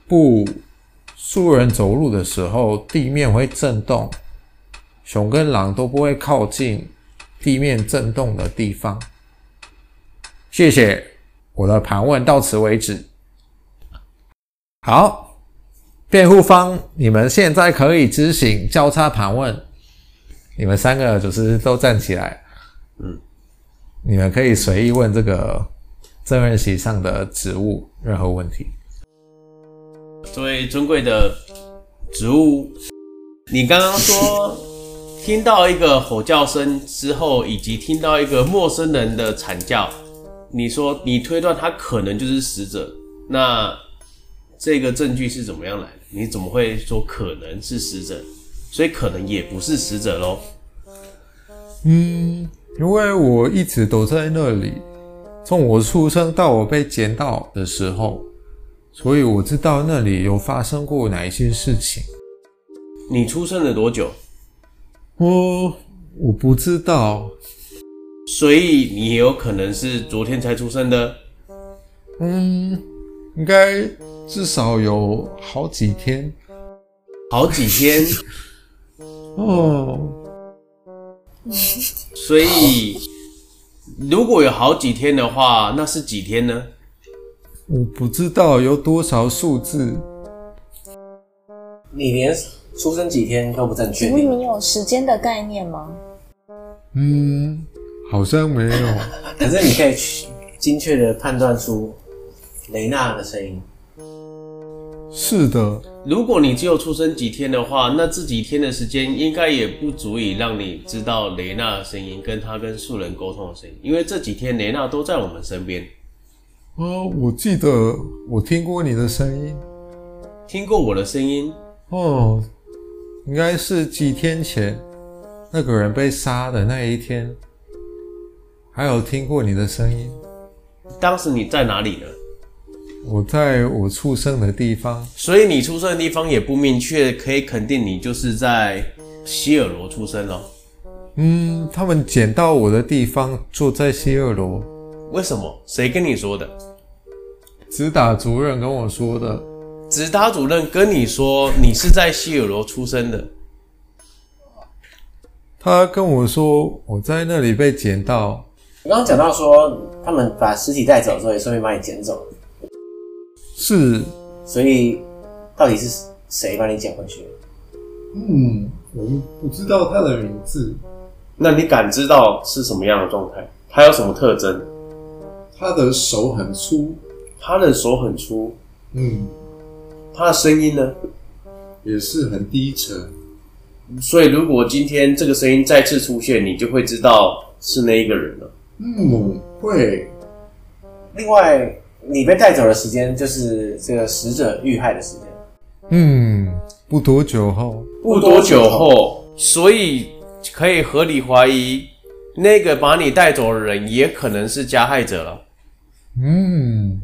[0.08, 0.48] 不，
[1.16, 4.12] 树人走路的时候地面会震动，
[5.04, 6.88] 熊跟狼都不会靠近。
[7.40, 9.02] 地面震动的地方。
[10.52, 11.04] 谢谢，
[11.56, 13.04] 我的盘问到此为止。
[14.88, 15.38] 好，
[16.10, 19.54] 辩护方，你们现在可以执行交叉盘问。
[20.58, 22.42] 你们三个就是都站起来。
[23.00, 23.20] 嗯，
[24.08, 25.62] 你们可以随意问这个
[26.24, 28.68] 证人席上的职务任何问题。
[30.32, 31.36] 作为尊贵的
[32.14, 32.72] 职务，
[33.52, 34.58] 你刚刚说。
[35.22, 39.90] 听到一个吼叫声之后，以及听到一个陌生人的惨叫，
[40.54, 42.90] 你说你推断他可能就是死者，
[43.30, 43.78] 那
[44.58, 45.92] 这个证据是怎么样来的？
[46.10, 48.20] 你怎么会说可能是死者？
[48.72, 50.40] 所以可能也不是死者喽？
[51.86, 52.50] 嗯，
[52.80, 54.74] 因为我一直都在那里，
[55.46, 58.22] 从我出生到我被捡到的时候，
[58.92, 62.04] 所以我知道那里有发生过哪一些事情。
[63.10, 64.12] 你出生了多久？
[65.18, 65.78] 我
[66.18, 67.30] 我不知道，
[68.28, 71.16] 所以你也有可能是昨天才出生的。
[72.20, 72.82] 嗯，
[73.38, 73.90] 应该
[74.28, 76.32] 至少有好几天，
[77.32, 78.06] 好几天。
[79.38, 80.00] 哦，
[82.14, 83.00] 所以
[83.98, 86.64] 如果有好几天的话，那是几天呢？
[87.68, 89.98] 我不知道有多少数字。
[91.92, 92.36] 你连
[92.78, 94.08] 出生几天都不正确。
[94.08, 95.90] 请问你有时间的概念吗？
[96.94, 97.66] 嗯，
[98.12, 98.88] 好像没有。
[99.40, 99.96] 可是你可以
[100.58, 101.94] 精确的判断出
[102.72, 103.62] 雷娜的声音。
[105.12, 105.82] 是的。
[106.06, 115.84] 如果你只有出生几天的话，那这几天的时间应该也不足以让你知道雷娜的声音，跟他跟树人沟通的声音，因为这几天雷娜都在我们身边。
[116.76, 117.96] 啊，我记得
[118.30, 119.56] 我听过你的声音。
[120.48, 121.52] 听过我的声音？
[121.90, 122.44] 哦。
[123.26, 124.80] 应该是几天前
[125.52, 127.30] 那个人被杀的那一天，
[128.72, 130.10] 还有听过你的声音。
[130.98, 132.08] 当时你在哪里呢？
[133.06, 135.06] 我在我出生的地方。
[135.16, 138.84] 所以你出生的地方也不明确，可以肯定你就是在
[139.24, 140.42] 希尔罗出生咯。
[141.16, 144.64] 嗯，他们捡到我的地方就在希尔罗。
[145.12, 145.58] 为什么？
[145.66, 146.48] 谁跟你说的？
[147.70, 149.42] 直达主任跟我说的。
[149.90, 153.26] 直达主任跟你说，你是在希尔罗出生的。
[155.60, 158.46] 他跟我说，我在那里被捡到。
[158.84, 162.34] 我刚刚讲到说，他们把尸体带走之后，也顺便把你捡走了。
[163.60, 164.04] 是，
[164.46, 165.02] 所以
[165.56, 167.26] 到底是谁把你捡回去？
[168.14, 169.04] 嗯，我
[169.42, 170.76] 不知道他的名字。
[171.36, 173.50] 那你感知到是什么样的状态？
[173.68, 174.62] 他有什么特征？
[175.58, 176.96] 他的手很粗，
[177.40, 178.56] 他的手很粗。
[178.94, 179.26] 嗯，
[180.14, 180.94] 他的声音呢？
[181.84, 182.96] 也是很低沉。
[184.00, 188.52] 所以，如果今天这个声音再次出现，你就会知道是那一个人了。
[188.78, 190.08] 嗯，会。
[191.16, 191.76] 另外，
[192.08, 195.28] 你被带走的时间就是这个死者遇害的时间。
[195.90, 196.48] 嗯，
[196.88, 197.84] 不多久后。
[198.02, 200.08] 不多久后，所以
[200.54, 201.86] 可以合理怀疑，
[202.36, 205.42] 那个把你带走的人也可能是加害者了。
[206.22, 207.02] 嗯，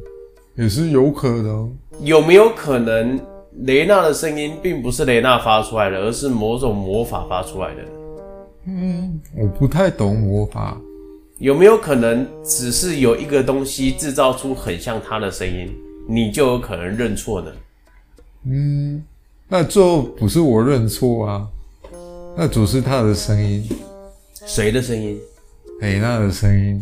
[0.55, 1.75] 也是有可能。
[2.01, 3.19] 有没有可能？
[3.65, 7.81] 雷娜的声音并不是雷娜发出来的，而是某种魔法发出来的。
[8.65, 10.75] 嗯，我不太懂魔法。
[11.43, 15.69] 有没有可能只是有一个东西制造出很像他的声音，
[16.07, 17.51] 你就有可能认错呢？
[18.45, 19.03] 嗯，
[19.49, 21.45] 那就不是我认错啊，
[22.37, 23.61] 那只是他的声音。
[24.45, 25.19] 谁的声音？
[25.81, 26.81] 雷娜的声音。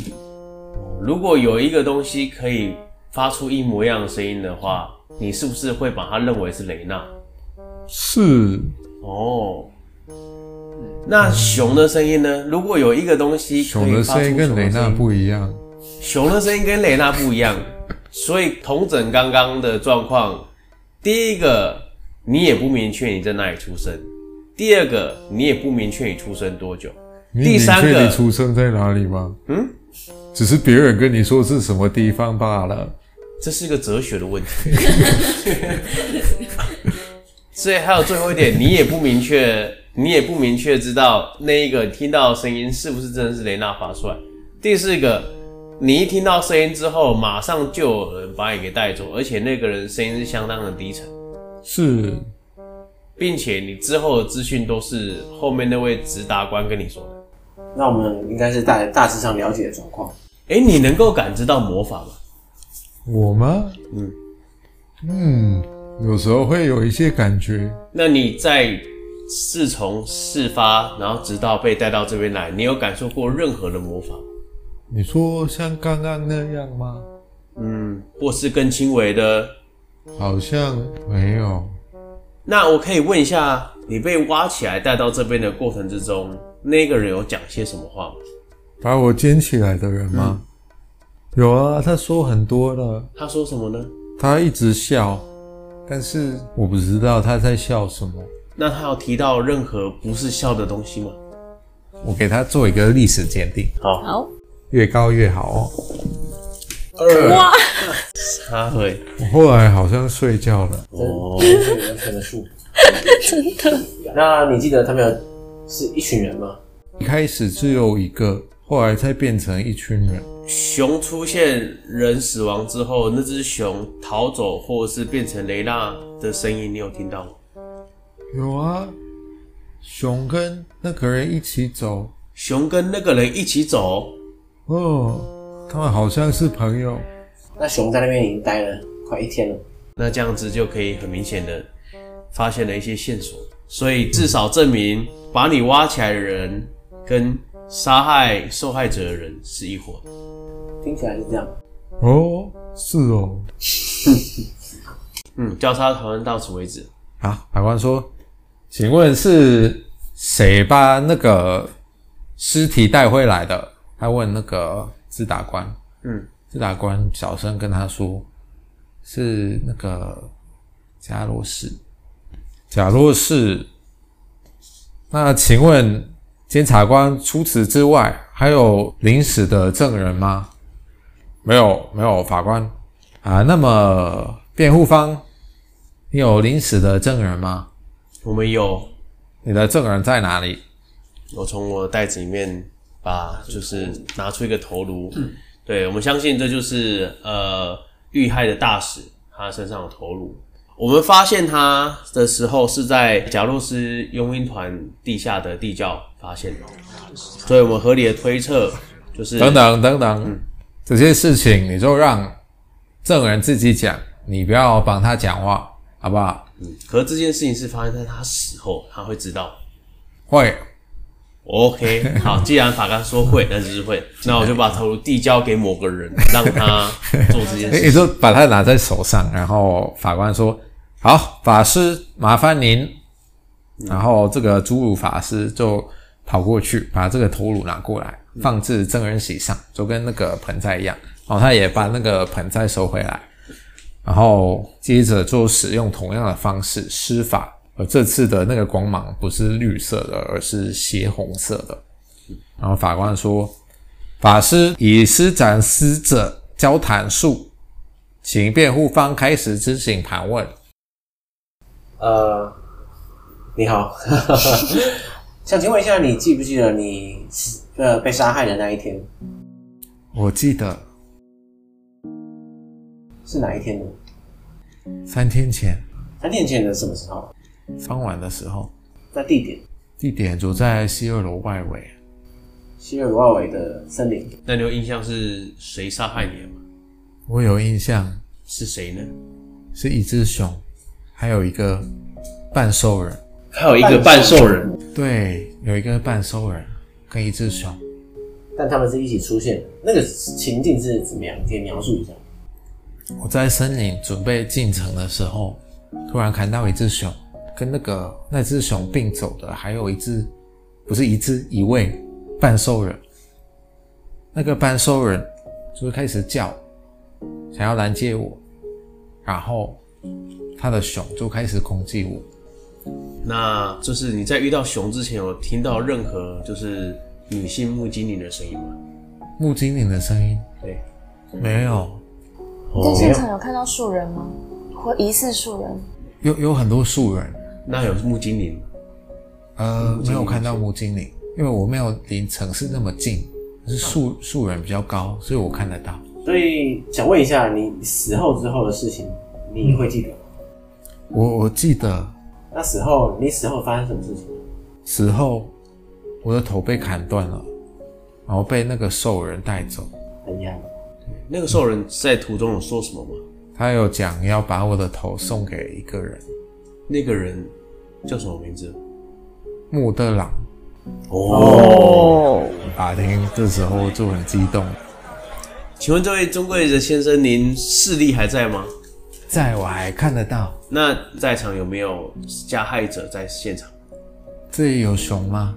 [1.01, 2.76] 如果有一个东西可以
[3.12, 4.95] 发出一模一样的声音的话。
[5.20, 7.03] 你是不是会把它认为是雷娜？
[7.88, 8.59] 是
[9.01, 9.66] 哦。
[11.07, 12.43] 那熊的声音呢？
[12.43, 15.53] 如果有一个东西熊的声音，跟雷娜不一样。
[15.99, 17.55] 熊的声音跟雷娜不一样，
[18.11, 20.45] 所以同整刚刚的状况。
[21.01, 21.81] 第一个，
[22.23, 23.93] 你也不明确你在哪里出生；
[24.55, 26.89] 第二个，你也不明确你出生多久；
[27.33, 29.35] 第三个，你出生在哪里吗？
[29.47, 29.67] 嗯，
[30.33, 32.87] 只是别人跟你说是什么地方罢了。
[33.41, 34.69] 这是一个哲学的问题，
[37.51, 44.15] 所以还有最后一点，你也不明确，你也不明确知道那一个听到声音是不是真的是雷娜发出来。
[44.61, 45.21] 第四个，
[45.79, 51.05] 你一听到声音之后，马上就有人把你给带走，而且那个人声音是相当的低沉，
[51.61, 52.13] 是，
[53.17, 57.63] 并且你之后的资讯都是后面那位直达官跟你说的。
[57.75, 60.09] 那我们应该是大大致上了解的状况。
[60.47, 62.07] 诶，你能够感知到魔法吗？
[63.05, 63.65] 我吗？
[63.93, 64.11] 嗯
[65.09, 65.63] 嗯，
[66.03, 67.69] 有时候会有一些感觉。
[67.91, 68.79] 那你在
[69.32, 74.13] 自从事发，然后直到被带到这边来，你有感受过任何的魔法？
[74.93, 77.01] 你说像刚刚那样吗？
[77.55, 79.47] 嗯，或是更轻微的？
[80.19, 80.77] 好像
[81.07, 81.63] 没有。
[82.43, 88.15] 那我可以问一下，你被挖起来带到这边的过程之中，那个人有讲些什么话吗？
[88.82, 90.41] 把我捡起来的人吗？
[90.41, 90.47] 嗯
[91.36, 93.07] 有啊，他说很多的。
[93.15, 93.86] 他说什么呢？
[94.19, 95.17] 他一直笑，
[95.88, 98.21] 但是我不知道他在笑什么。
[98.55, 101.11] 那他有提到任何不是笑的东西吗？
[102.05, 103.67] 我给他做一个历史鉴定。
[103.81, 104.29] 好，好，
[104.71, 105.59] 越高越好哦。
[106.97, 107.51] 二哇，
[108.49, 108.99] 他会。
[109.19, 110.85] 我后来好像睡觉了。
[110.91, 112.45] 哦，完全的数。
[113.21, 113.79] 真的。
[114.15, 116.57] 那你记得他们有是一群人吗？
[116.99, 120.21] 一开始只有一个，后来才变成一群人。
[120.47, 127.31] 熊出现，人死亡之后，那只熊逃走，或者是变成雷娜的声音，你有听到吗？
[128.34, 128.88] 有啊，
[129.82, 132.09] 熊跟那个人一起走。
[132.34, 134.07] 熊跟那个人一起走？
[134.67, 136.97] 哦，他们好像是朋友。
[137.59, 139.55] 那熊在那边已经待了快一天了。
[139.95, 141.63] 那这样子就可以很明显的
[142.32, 146.65] 发现了一些线索，所以至少证明把你挖起来的人
[147.05, 150.01] 跟杀害受害者的人是一伙。
[150.82, 151.45] 听起来是这样。
[151.99, 153.38] 哦，是哦。
[155.36, 156.86] 嗯，交叉讨论到此为止。
[157.19, 158.03] 好，法官说，
[158.72, 161.69] 请问是谁把那个
[162.38, 163.69] 尸体带回来的？
[163.99, 165.69] 他问那个自打官。
[166.03, 168.24] 嗯，自打官小声跟他说，
[169.03, 170.24] 是那个
[171.01, 171.69] 贾罗士。
[172.69, 173.67] 贾罗士。
[175.09, 176.09] 那请问
[176.47, 180.47] 检察官，除此之外还有临时的证人吗？
[181.43, 182.72] 没有，没有，法官
[183.22, 183.41] 啊。
[183.41, 185.22] 那么辩护方，
[186.09, 187.67] 你有临时的证人吗？
[188.24, 188.88] 我们有。
[189.43, 190.59] 你的证人在哪里？
[191.34, 192.69] 我从我的袋子里面
[193.01, 195.11] 把，就是拿出一个头颅。
[195.15, 195.32] 嗯。
[195.65, 197.78] 对，我们相信这就是呃
[198.11, 199.01] 遇害的大使
[199.36, 200.36] 他身上的头颅。
[200.76, 206.59] 我们发现他的时候是在贾洛斯佣兵团地下的地窖发现的，
[207.15, 208.72] 所以我们合理的推测
[209.15, 210.24] 就是等等等等。
[210.26, 210.39] 嗯
[210.84, 212.30] 这些事情你就让
[213.03, 216.45] 证人自己讲，你不要帮他讲话，好不好？
[216.62, 216.68] 嗯。
[216.88, 219.51] 可是这件事情是发生在他死后，他会知道。
[220.28, 220.55] 会。
[221.43, 224.01] OK， 好，既然法官说会，那就是会。
[224.26, 226.88] 那我就把头颅递交给某个人， 让他
[227.32, 227.82] 做这件事。
[227.82, 230.57] 也就把它拿在手上，然后法官说
[231.01, 232.88] ：“好，法师，麻烦您。”
[233.88, 235.84] 然后这个侏儒法师就
[236.28, 240.95] 跑过去，把这个头颅拿过来，放置证人席上，就跟那个盆栽一样。
[241.28, 243.20] 然后他也把那个盆栽收回来，
[244.03, 247.55] 然后接着就使用同样的方式施法。
[247.77, 251.83] 而这次的那个光芒不是绿色的，而是血红色的。
[252.59, 253.49] 然后法官说
[254.19, 257.49] ：“法师以施展死者交谈术，
[258.21, 260.45] 请辩护方开始执行盘问。”
[261.97, 262.53] 呃，
[263.55, 263.95] 你好，
[265.45, 267.25] 想请问一下，你记不记得你
[267.77, 269.01] 呃被杀害的那一天？
[270.13, 270.77] 我记得
[273.32, 273.86] 是哪一天呢？
[275.05, 275.77] 三天前。
[276.21, 277.34] 三天前的什么时候？
[277.88, 278.69] 傍晚的时候，
[279.13, 279.57] 在地点，
[279.97, 281.82] 地点就在西二楼外围，
[282.77, 284.29] 西二楼外围的森林。
[284.45, 286.55] 那你有印象是谁杀害你的吗？
[287.29, 288.05] 我有印象，
[288.43, 289.01] 是谁呢？
[289.73, 290.53] 是一只熊，
[291.13, 291.82] 还有一个
[292.53, 293.17] 半兽人，
[293.49, 294.77] 还有一个半兽人。
[294.93, 296.65] 对，有一个半兽人
[297.07, 297.73] 跟一只熊，
[298.57, 299.63] 但他们是一起出现的。
[299.82, 301.34] 那个情境是怎么样？
[301.47, 302.11] 可以描述一下。
[303.19, 305.59] 我在森林准备进城的时候，
[306.11, 307.11] 突然看到一只熊。
[307.53, 310.25] 跟那个那只熊并走的，还有一只，
[310.87, 311.93] 不是一只，一位
[312.39, 312.97] 半兽人。
[314.33, 315.23] 那个半兽人
[315.75, 316.51] 就会开始叫，
[317.53, 318.35] 想要拦截我，
[319.23, 319.77] 然后
[320.57, 322.91] 他的熊就开始攻击我。
[323.23, 326.95] 那就是你在遇到熊之前，有听到任何就是
[327.29, 328.75] 女性木精灵的声音吗？
[329.37, 330.39] 木精灵的声音？
[330.61, 330.81] 对，
[331.39, 331.91] 没有。
[332.84, 334.28] 在现场有看到树人吗？
[334.76, 335.80] 或疑似树人？
[336.22, 337.26] 有有很多树人。
[337.67, 338.61] 那有木精灵吗？
[339.57, 343.28] 呃，没有看到木精灵，因为我没有离城市那么近，
[343.67, 345.93] 是树树人比较高，所以我看得到。
[346.26, 349.07] 所以想问一下，你死后之后的事情，
[349.53, 350.15] 你会记得吗？
[351.09, 352.07] 我我记得。
[352.53, 354.26] 那死后，你死后发生什么事情？
[354.84, 355.45] 死后，
[356.24, 357.41] 我的头被砍断了，
[358.28, 359.84] 然后被那个兽人带走。
[360.26, 360.59] 很遗憾。
[361.34, 363.11] 那个兽人在途中有说什么吗？
[363.55, 366.19] 他有讲要把我的头送给一个人。
[366.89, 367.41] 那个人
[368.05, 368.75] 叫什么名字？
[369.69, 370.29] 穆德朗。
[371.09, 372.43] 哦，
[372.75, 374.65] 法庭这时候就很激动。
[375.79, 378.65] 请问这位尊贵的先生，您视力还在吗？
[379.29, 380.53] 在，我还看得到。
[380.67, 382.13] 那在场有没有
[382.45, 383.69] 加害者在现场？
[384.51, 385.55] 这里有熊吗？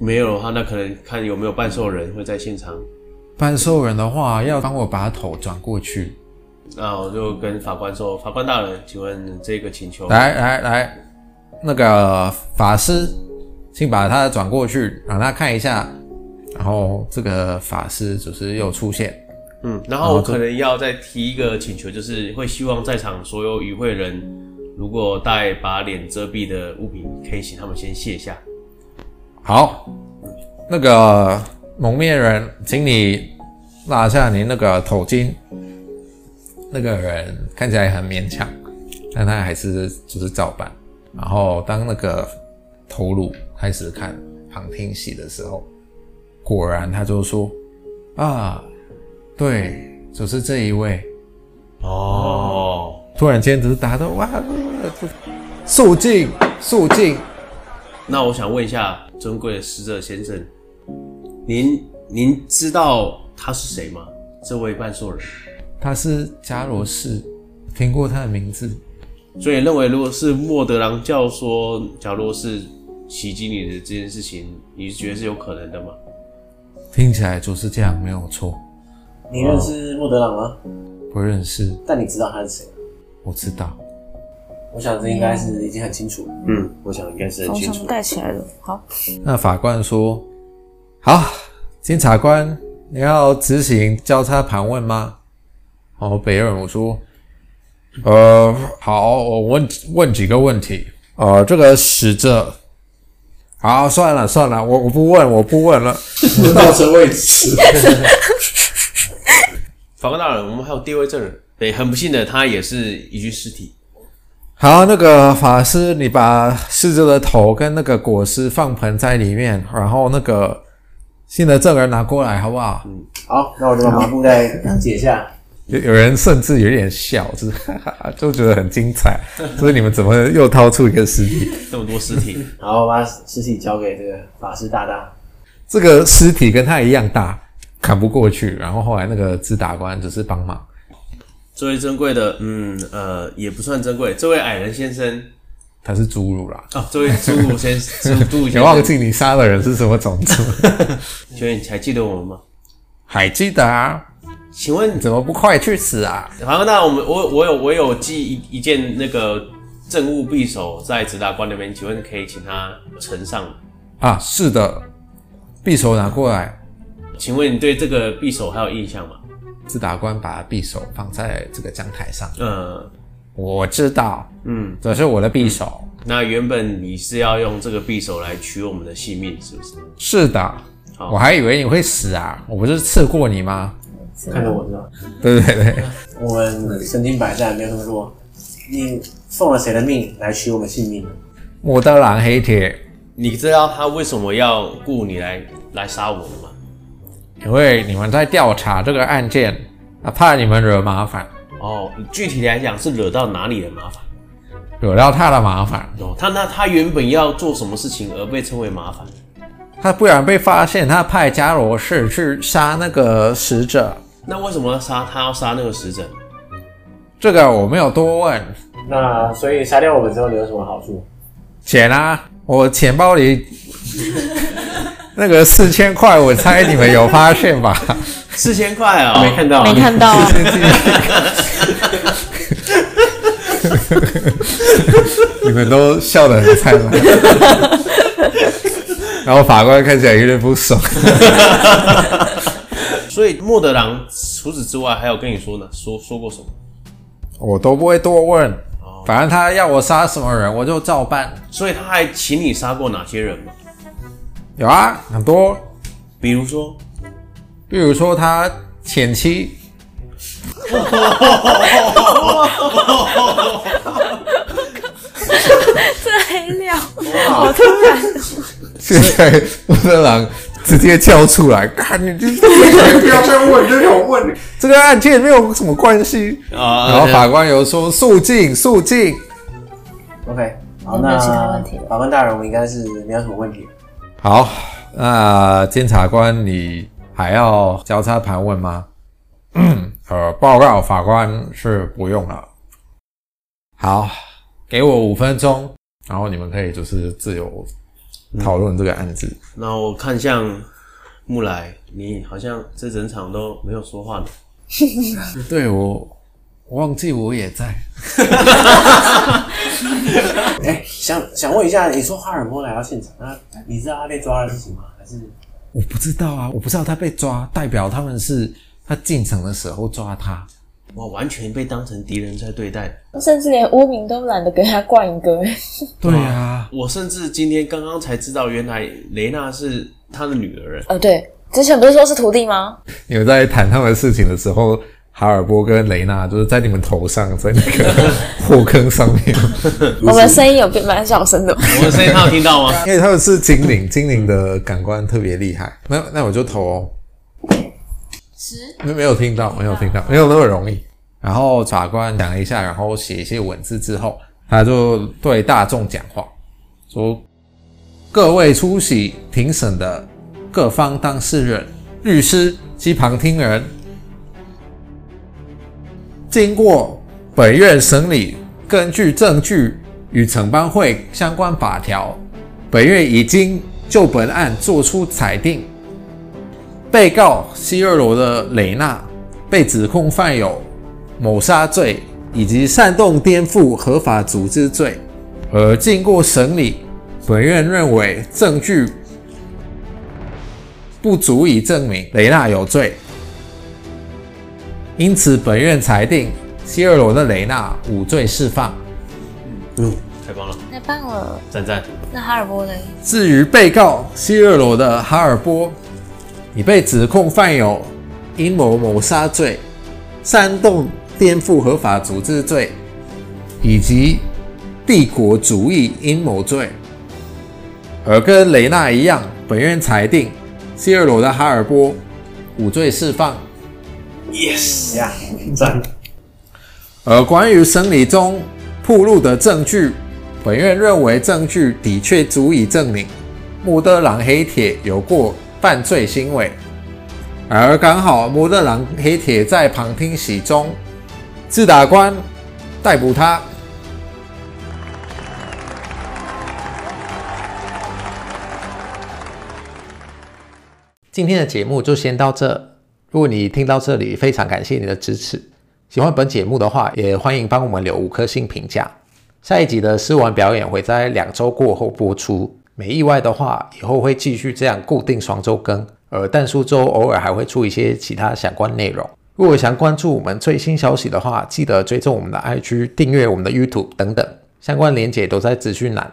[0.00, 2.76] 没有的话，那可能看有没有半兽人会在现场。
[3.36, 6.14] 半兽人的话，要帮我把头转过去。
[6.76, 10.08] 那我就跟法官说：“法官大人，请问这个请求……
[10.08, 10.98] 来来来，
[11.62, 13.08] 那个法师，
[13.72, 15.88] 请把他转过去，让他看一下。
[16.56, 19.12] 然后这个法师就是又出现，
[19.64, 24.22] 嗯，然后我可能要再提一个请求，就是会希望在场所有与会人，
[24.78, 28.38] 如果带把脸遮蔽的物品，可以请他们先卸下。
[29.42, 29.90] 好，
[30.70, 31.42] 那个
[31.76, 33.30] 蒙面人，请你
[33.88, 35.30] 拉下你那个头巾。”
[36.70, 38.48] 那个人看起来很勉强，
[39.14, 40.70] 但他还是就是照办。
[41.12, 42.28] 然后当那个
[42.88, 44.16] 头颅开始看
[44.50, 45.64] 旁听席的时候，
[46.42, 47.48] 果然他就说
[48.16, 48.60] ：“啊，
[49.36, 51.00] 对，就是这一位。”
[51.82, 54.28] 哦，突然间只是打到哇，
[55.64, 56.28] 肃静，
[56.60, 57.16] 肃静。
[58.06, 60.44] 那我想问一下尊贵的死者先生，
[61.46, 64.08] 您您知道他是谁吗？
[64.42, 65.20] 这位半兽人。
[65.78, 67.22] 他是加罗士，
[67.74, 68.70] 听过他的名字，
[69.38, 72.62] 所以认为如果是莫德朗教说加罗士
[73.08, 75.88] 袭击你的这件事情，你觉得是有可能的吗？
[76.92, 78.58] 听起来就是这样，没有错。
[79.30, 80.56] 你认识莫德朗吗？
[81.12, 81.76] 不认识。
[81.86, 82.66] 但你知道他是谁？
[83.22, 83.76] 我知道。
[84.74, 86.32] 我想这应该是已经很清楚了。
[86.48, 87.84] 嗯，我想应该是很清楚。
[87.84, 88.44] 盖起来了。
[88.60, 88.82] 好。
[89.22, 90.22] 那法官说
[91.06, 91.22] ：“好，
[91.82, 92.56] 检察官，
[92.90, 95.16] 你要执行交叉盘问吗？”
[96.00, 96.98] 哦，北人，我说，
[98.02, 100.88] 呃，好，我问问几个问题。
[101.16, 102.54] 呃，这个死者，
[103.58, 105.94] 好，算了算了，我我不问，我不问了，
[106.54, 107.54] 到此为止。
[109.96, 113.74] 法官大人，我们还有第二位证人，对，很不幸的，他也是一具尸体。
[114.54, 120.62] 好，那个法师，你把死者的头跟那个果实放盆在里面，然后那个
[121.34, 122.82] 新的证人拿过来，好不好？
[122.86, 125.26] 嗯，好，那我就把麻布再解下。
[125.66, 129.18] 有有人甚至有点笑，就是哈哈， 就觉得很精彩。
[129.58, 131.50] 所以你们怎么又掏出一个尸体？
[131.72, 135.12] 这么多尸体，然后把尸体交给这个法师大大。
[135.66, 137.36] 这个尸体跟他一样大，
[137.82, 138.54] 砍不过去。
[138.54, 140.64] 然后后来那个支打官只是帮忙。
[141.52, 144.14] 这位珍贵的，嗯呃，也不算珍贵。
[144.16, 145.20] 这位矮人先生，
[145.84, 146.64] 他是侏儒啦。
[146.72, 150.42] 啊，这位侏儒先生，侏儒先生，你忘记你杀的人是什么种族？
[151.36, 152.40] 请问你还记得我们吗？
[153.04, 154.02] 还记得啊。
[154.50, 156.30] 请问怎么不快去死啊？
[156.44, 159.44] 好，那我们我我有我有寄一一件那个
[159.88, 162.70] 政务匕首在直达官那边，请问可以请他
[163.00, 163.44] 呈上
[163.98, 164.16] 啊？
[164.20, 164.80] 是的，
[165.64, 166.56] 匕首拿过来。
[167.18, 169.16] 请问你对这个匕首还有印象吗？
[169.66, 172.30] 直达官把匕首放在这个讲台上。
[172.38, 172.90] 嗯，
[173.34, 174.28] 我知道。
[174.44, 175.80] 嗯，这是我的匕首。
[175.82, 175.88] 嗯。
[176.06, 179.74] 那原本你是要用这个匕首来取我们的性命，是不是？
[179.96, 180.54] 是的。
[181.10, 182.40] 我还以为你会死啊！
[182.46, 183.74] 我不是刺过你吗？
[184.30, 184.84] 看着我是吧？
[185.20, 185.84] 对对对，
[186.20, 188.16] 我们身经百战，没有那么弱。
[188.70, 191.04] 你奉了谁的命来取我们性命？
[191.62, 192.78] 莫德兰黑铁，
[193.16, 196.50] 你知道他为什么要雇你来来杀我们吗？
[197.44, 199.56] 因为你们在调查这个案件，
[200.02, 201.26] 他怕你们惹麻烦。
[201.64, 204.02] 哦，具体来讲是惹到哪里的麻烦？
[204.80, 205.88] 惹到他的麻烦。
[205.98, 209.06] 哦，他那他原本要做什么事情而被称为麻烦？
[209.80, 213.96] 他不然被发现，他派伽罗士去杀那个使者。
[214.26, 215.20] 那为什么要杀他？
[215.20, 216.02] 要杀那个使者？
[217.18, 218.54] 这个我没有多问。
[218.86, 221.02] 那所以杀掉我们之后，你有什么好处？
[221.64, 222.22] 钱啊！
[222.44, 223.46] 我钱包里
[225.16, 227.74] 那个四千块，我猜你们有发现吧？
[228.32, 230.14] 四千块啊，没看到，没看到。
[235.44, 236.92] 你们都笑得很灿烂。
[239.24, 240.78] 然后法官看起来有点不爽。
[243.08, 245.66] 所以莫德朗除此之外还有跟你说呢？
[245.72, 246.46] 说说过什么？
[247.38, 248.52] 我都不会多问，
[249.06, 251.32] 反正他要我杀什么人，我就照办。
[251.50, 253.52] 所以他还请你杀过哪些人吗？
[254.56, 255.56] 有啊，很多。
[256.20, 256.76] 比如说，
[257.68, 258.50] 比如说他
[258.82, 259.58] 前妻。
[266.02, 266.74] 这黑料，
[267.28, 267.98] 好突然！
[268.78, 270.26] 现在莫德朗
[270.62, 272.26] 直接叫出来，看你这，
[273.00, 276.88] 不要再问，这有问，这个案件没有什么关系啊。
[276.88, 279.14] 然后法官有说肃静，肃静。
[280.26, 283.66] OK，好，那其他问题法官大人，我应该是没有什么问题。
[284.20, 284.48] 好，
[284.94, 288.84] 那监察官，你还要交叉盘问吗？
[290.08, 292.46] 呃，报告法官是不用了。
[293.76, 294.08] 好。
[294.66, 295.72] 给我五分钟，
[296.08, 297.64] 然后你们可以就是自由
[298.40, 299.26] 讨论这个案子。
[299.26, 300.60] 嗯、那我看向
[301.26, 304.26] 木来，你好像这整场都没有说话呢。
[305.48, 306.16] 对，我
[306.70, 307.66] 忘记我也在。
[310.64, 313.38] 哎，想想问一下，你说哈尔波来到现场，那
[313.68, 314.86] 你知道他被抓的事情吗？
[314.98, 315.20] 还是
[315.70, 318.52] 我不知道啊，我不知道他被抓，代表他们是
[318.86, 320.46] 他进城的时候抓他。
[320.94, 322.88] 我完全被当成敌人在对待，
[323.20, 325.42] 甚至连污名都懒得给他冠一个。
[326.00, 330.80] 对啊，我甚至今天刚刚才知道，原来雷娜是他的女儿。
[330.88, 332.78] 呃，对，之前不是说是徒弟吗？
[333.08, 334.78] 你们在谈他们的事情的时候，
[335.10, 337.92] 哈尔波跟雷娜就是在你们头上，在那个
[338.46, 339.36] 火坑上面。
[340.00, 342.72] 我们声音有变蛮小声的，我们声音他有听到吗？
[342.86, 345.76] 因为他们是精灵，精灵的感官特别厉害。
[345.88, 346.90] 那那我就投哦。
[348.84, 350.78] 没没有听到，没有听到，没有那么容易。
[351.20, 354.18] 然后法官讲了一下，然后写一些文字之后，
[354.48, 356.26] 他就对大众讲话，
[356.88, 357.18] 说
[358.12, 360.06] ：“各位出席庭审的
[360.52, 361.66] 各方当事人、
[362.02, 363.64] 律师及旁听人，
[366.28, 367.02] 经过
[367.34, 368.36] 本院审理，
[368.68, 369.78] 根据证据
[370.10, 372.14] 与承办会相关法条，
[372.70, 375.64] 本院已经就本案作出裁定。”
[376.94, 379.02] 被告西二罗的雷娜
[379.50, 380.62] 被指控犯有
[381.18, 382.00] 谋杀罪
[382.32, 384.96] 以及煽动颠覆合法组织罪，
[385.52, 386.76] 而经过审理，
[387.26, 388.88] 本院认为证据
[391.02, 392.94] 不足以证明雷娜有罪，
[394.96, 396.30] 因此本院裁定
[396.64, 398.72] 西二罗的雷娜无罪释放。
[399.78, 399.92] 嗯，
[400.24, 401.82] 太棒了，太棒了，赞赞。
[402.12, 402.72] 那哈尔波呢？
[403.02, 405.72] 至于被告西二罗的哈尔波。
[406.54, 407.80] 已被指控犯有
[408.36, 409.58] 阴谋谋杀罪、
[410.22, 410.88] 煽动
[411.18, 412.70] 颠覆合法组织罪
[413.62, 414.18] 以及
[414.86, 416.68] 帝国主义阴谋罪，
[418.04, 420.30] 而跟雷娜一样，本院裁定
[420.76, 421.94] 西尔罗的哈尔波
[422.56, 423.36] 无罪释放。
[424.32, 425.12] Yes 呀，
[425.54, 425.82] 赞。
[427.04, 428.40] 而关于审理中
[428.86, 429.92] 暴露的证据，
[430.42, 433.06] 本院认为证据的确足以证明
[433.64, 435.34] 穆德朗黑铁有过。
[435.64, 436.52] 犯罪行为，
[437.48, 440.68] 而刚好摩勒狼黑铁在旁听席中，
[441.48, 442.14] 自打官
[442.82, 443.40] 逮捕他。
[451.10, 452.76] 今天的节目就先到这。
[453.10, 455.42] 如果你听到这里，非常感谢你的支持。
[455.88, 458.98] 喜欢本节目的话，也欢迎帮我们留五颗星评价。
[459.40, 462.54] 下一集的试玩表演会在两周过后播出。
[462.76, 469.08] 没意外的话，以后会继续这样固定双周更，而但书周偶尔还会出一些其他相关内容。
[469.36, 474.26] 如果想关注我们最新消息的话，记得追踪我们的 IG，订阅我们的 YouTube 等等，
[474.60, 476.12] 相关链接都在资讯栏。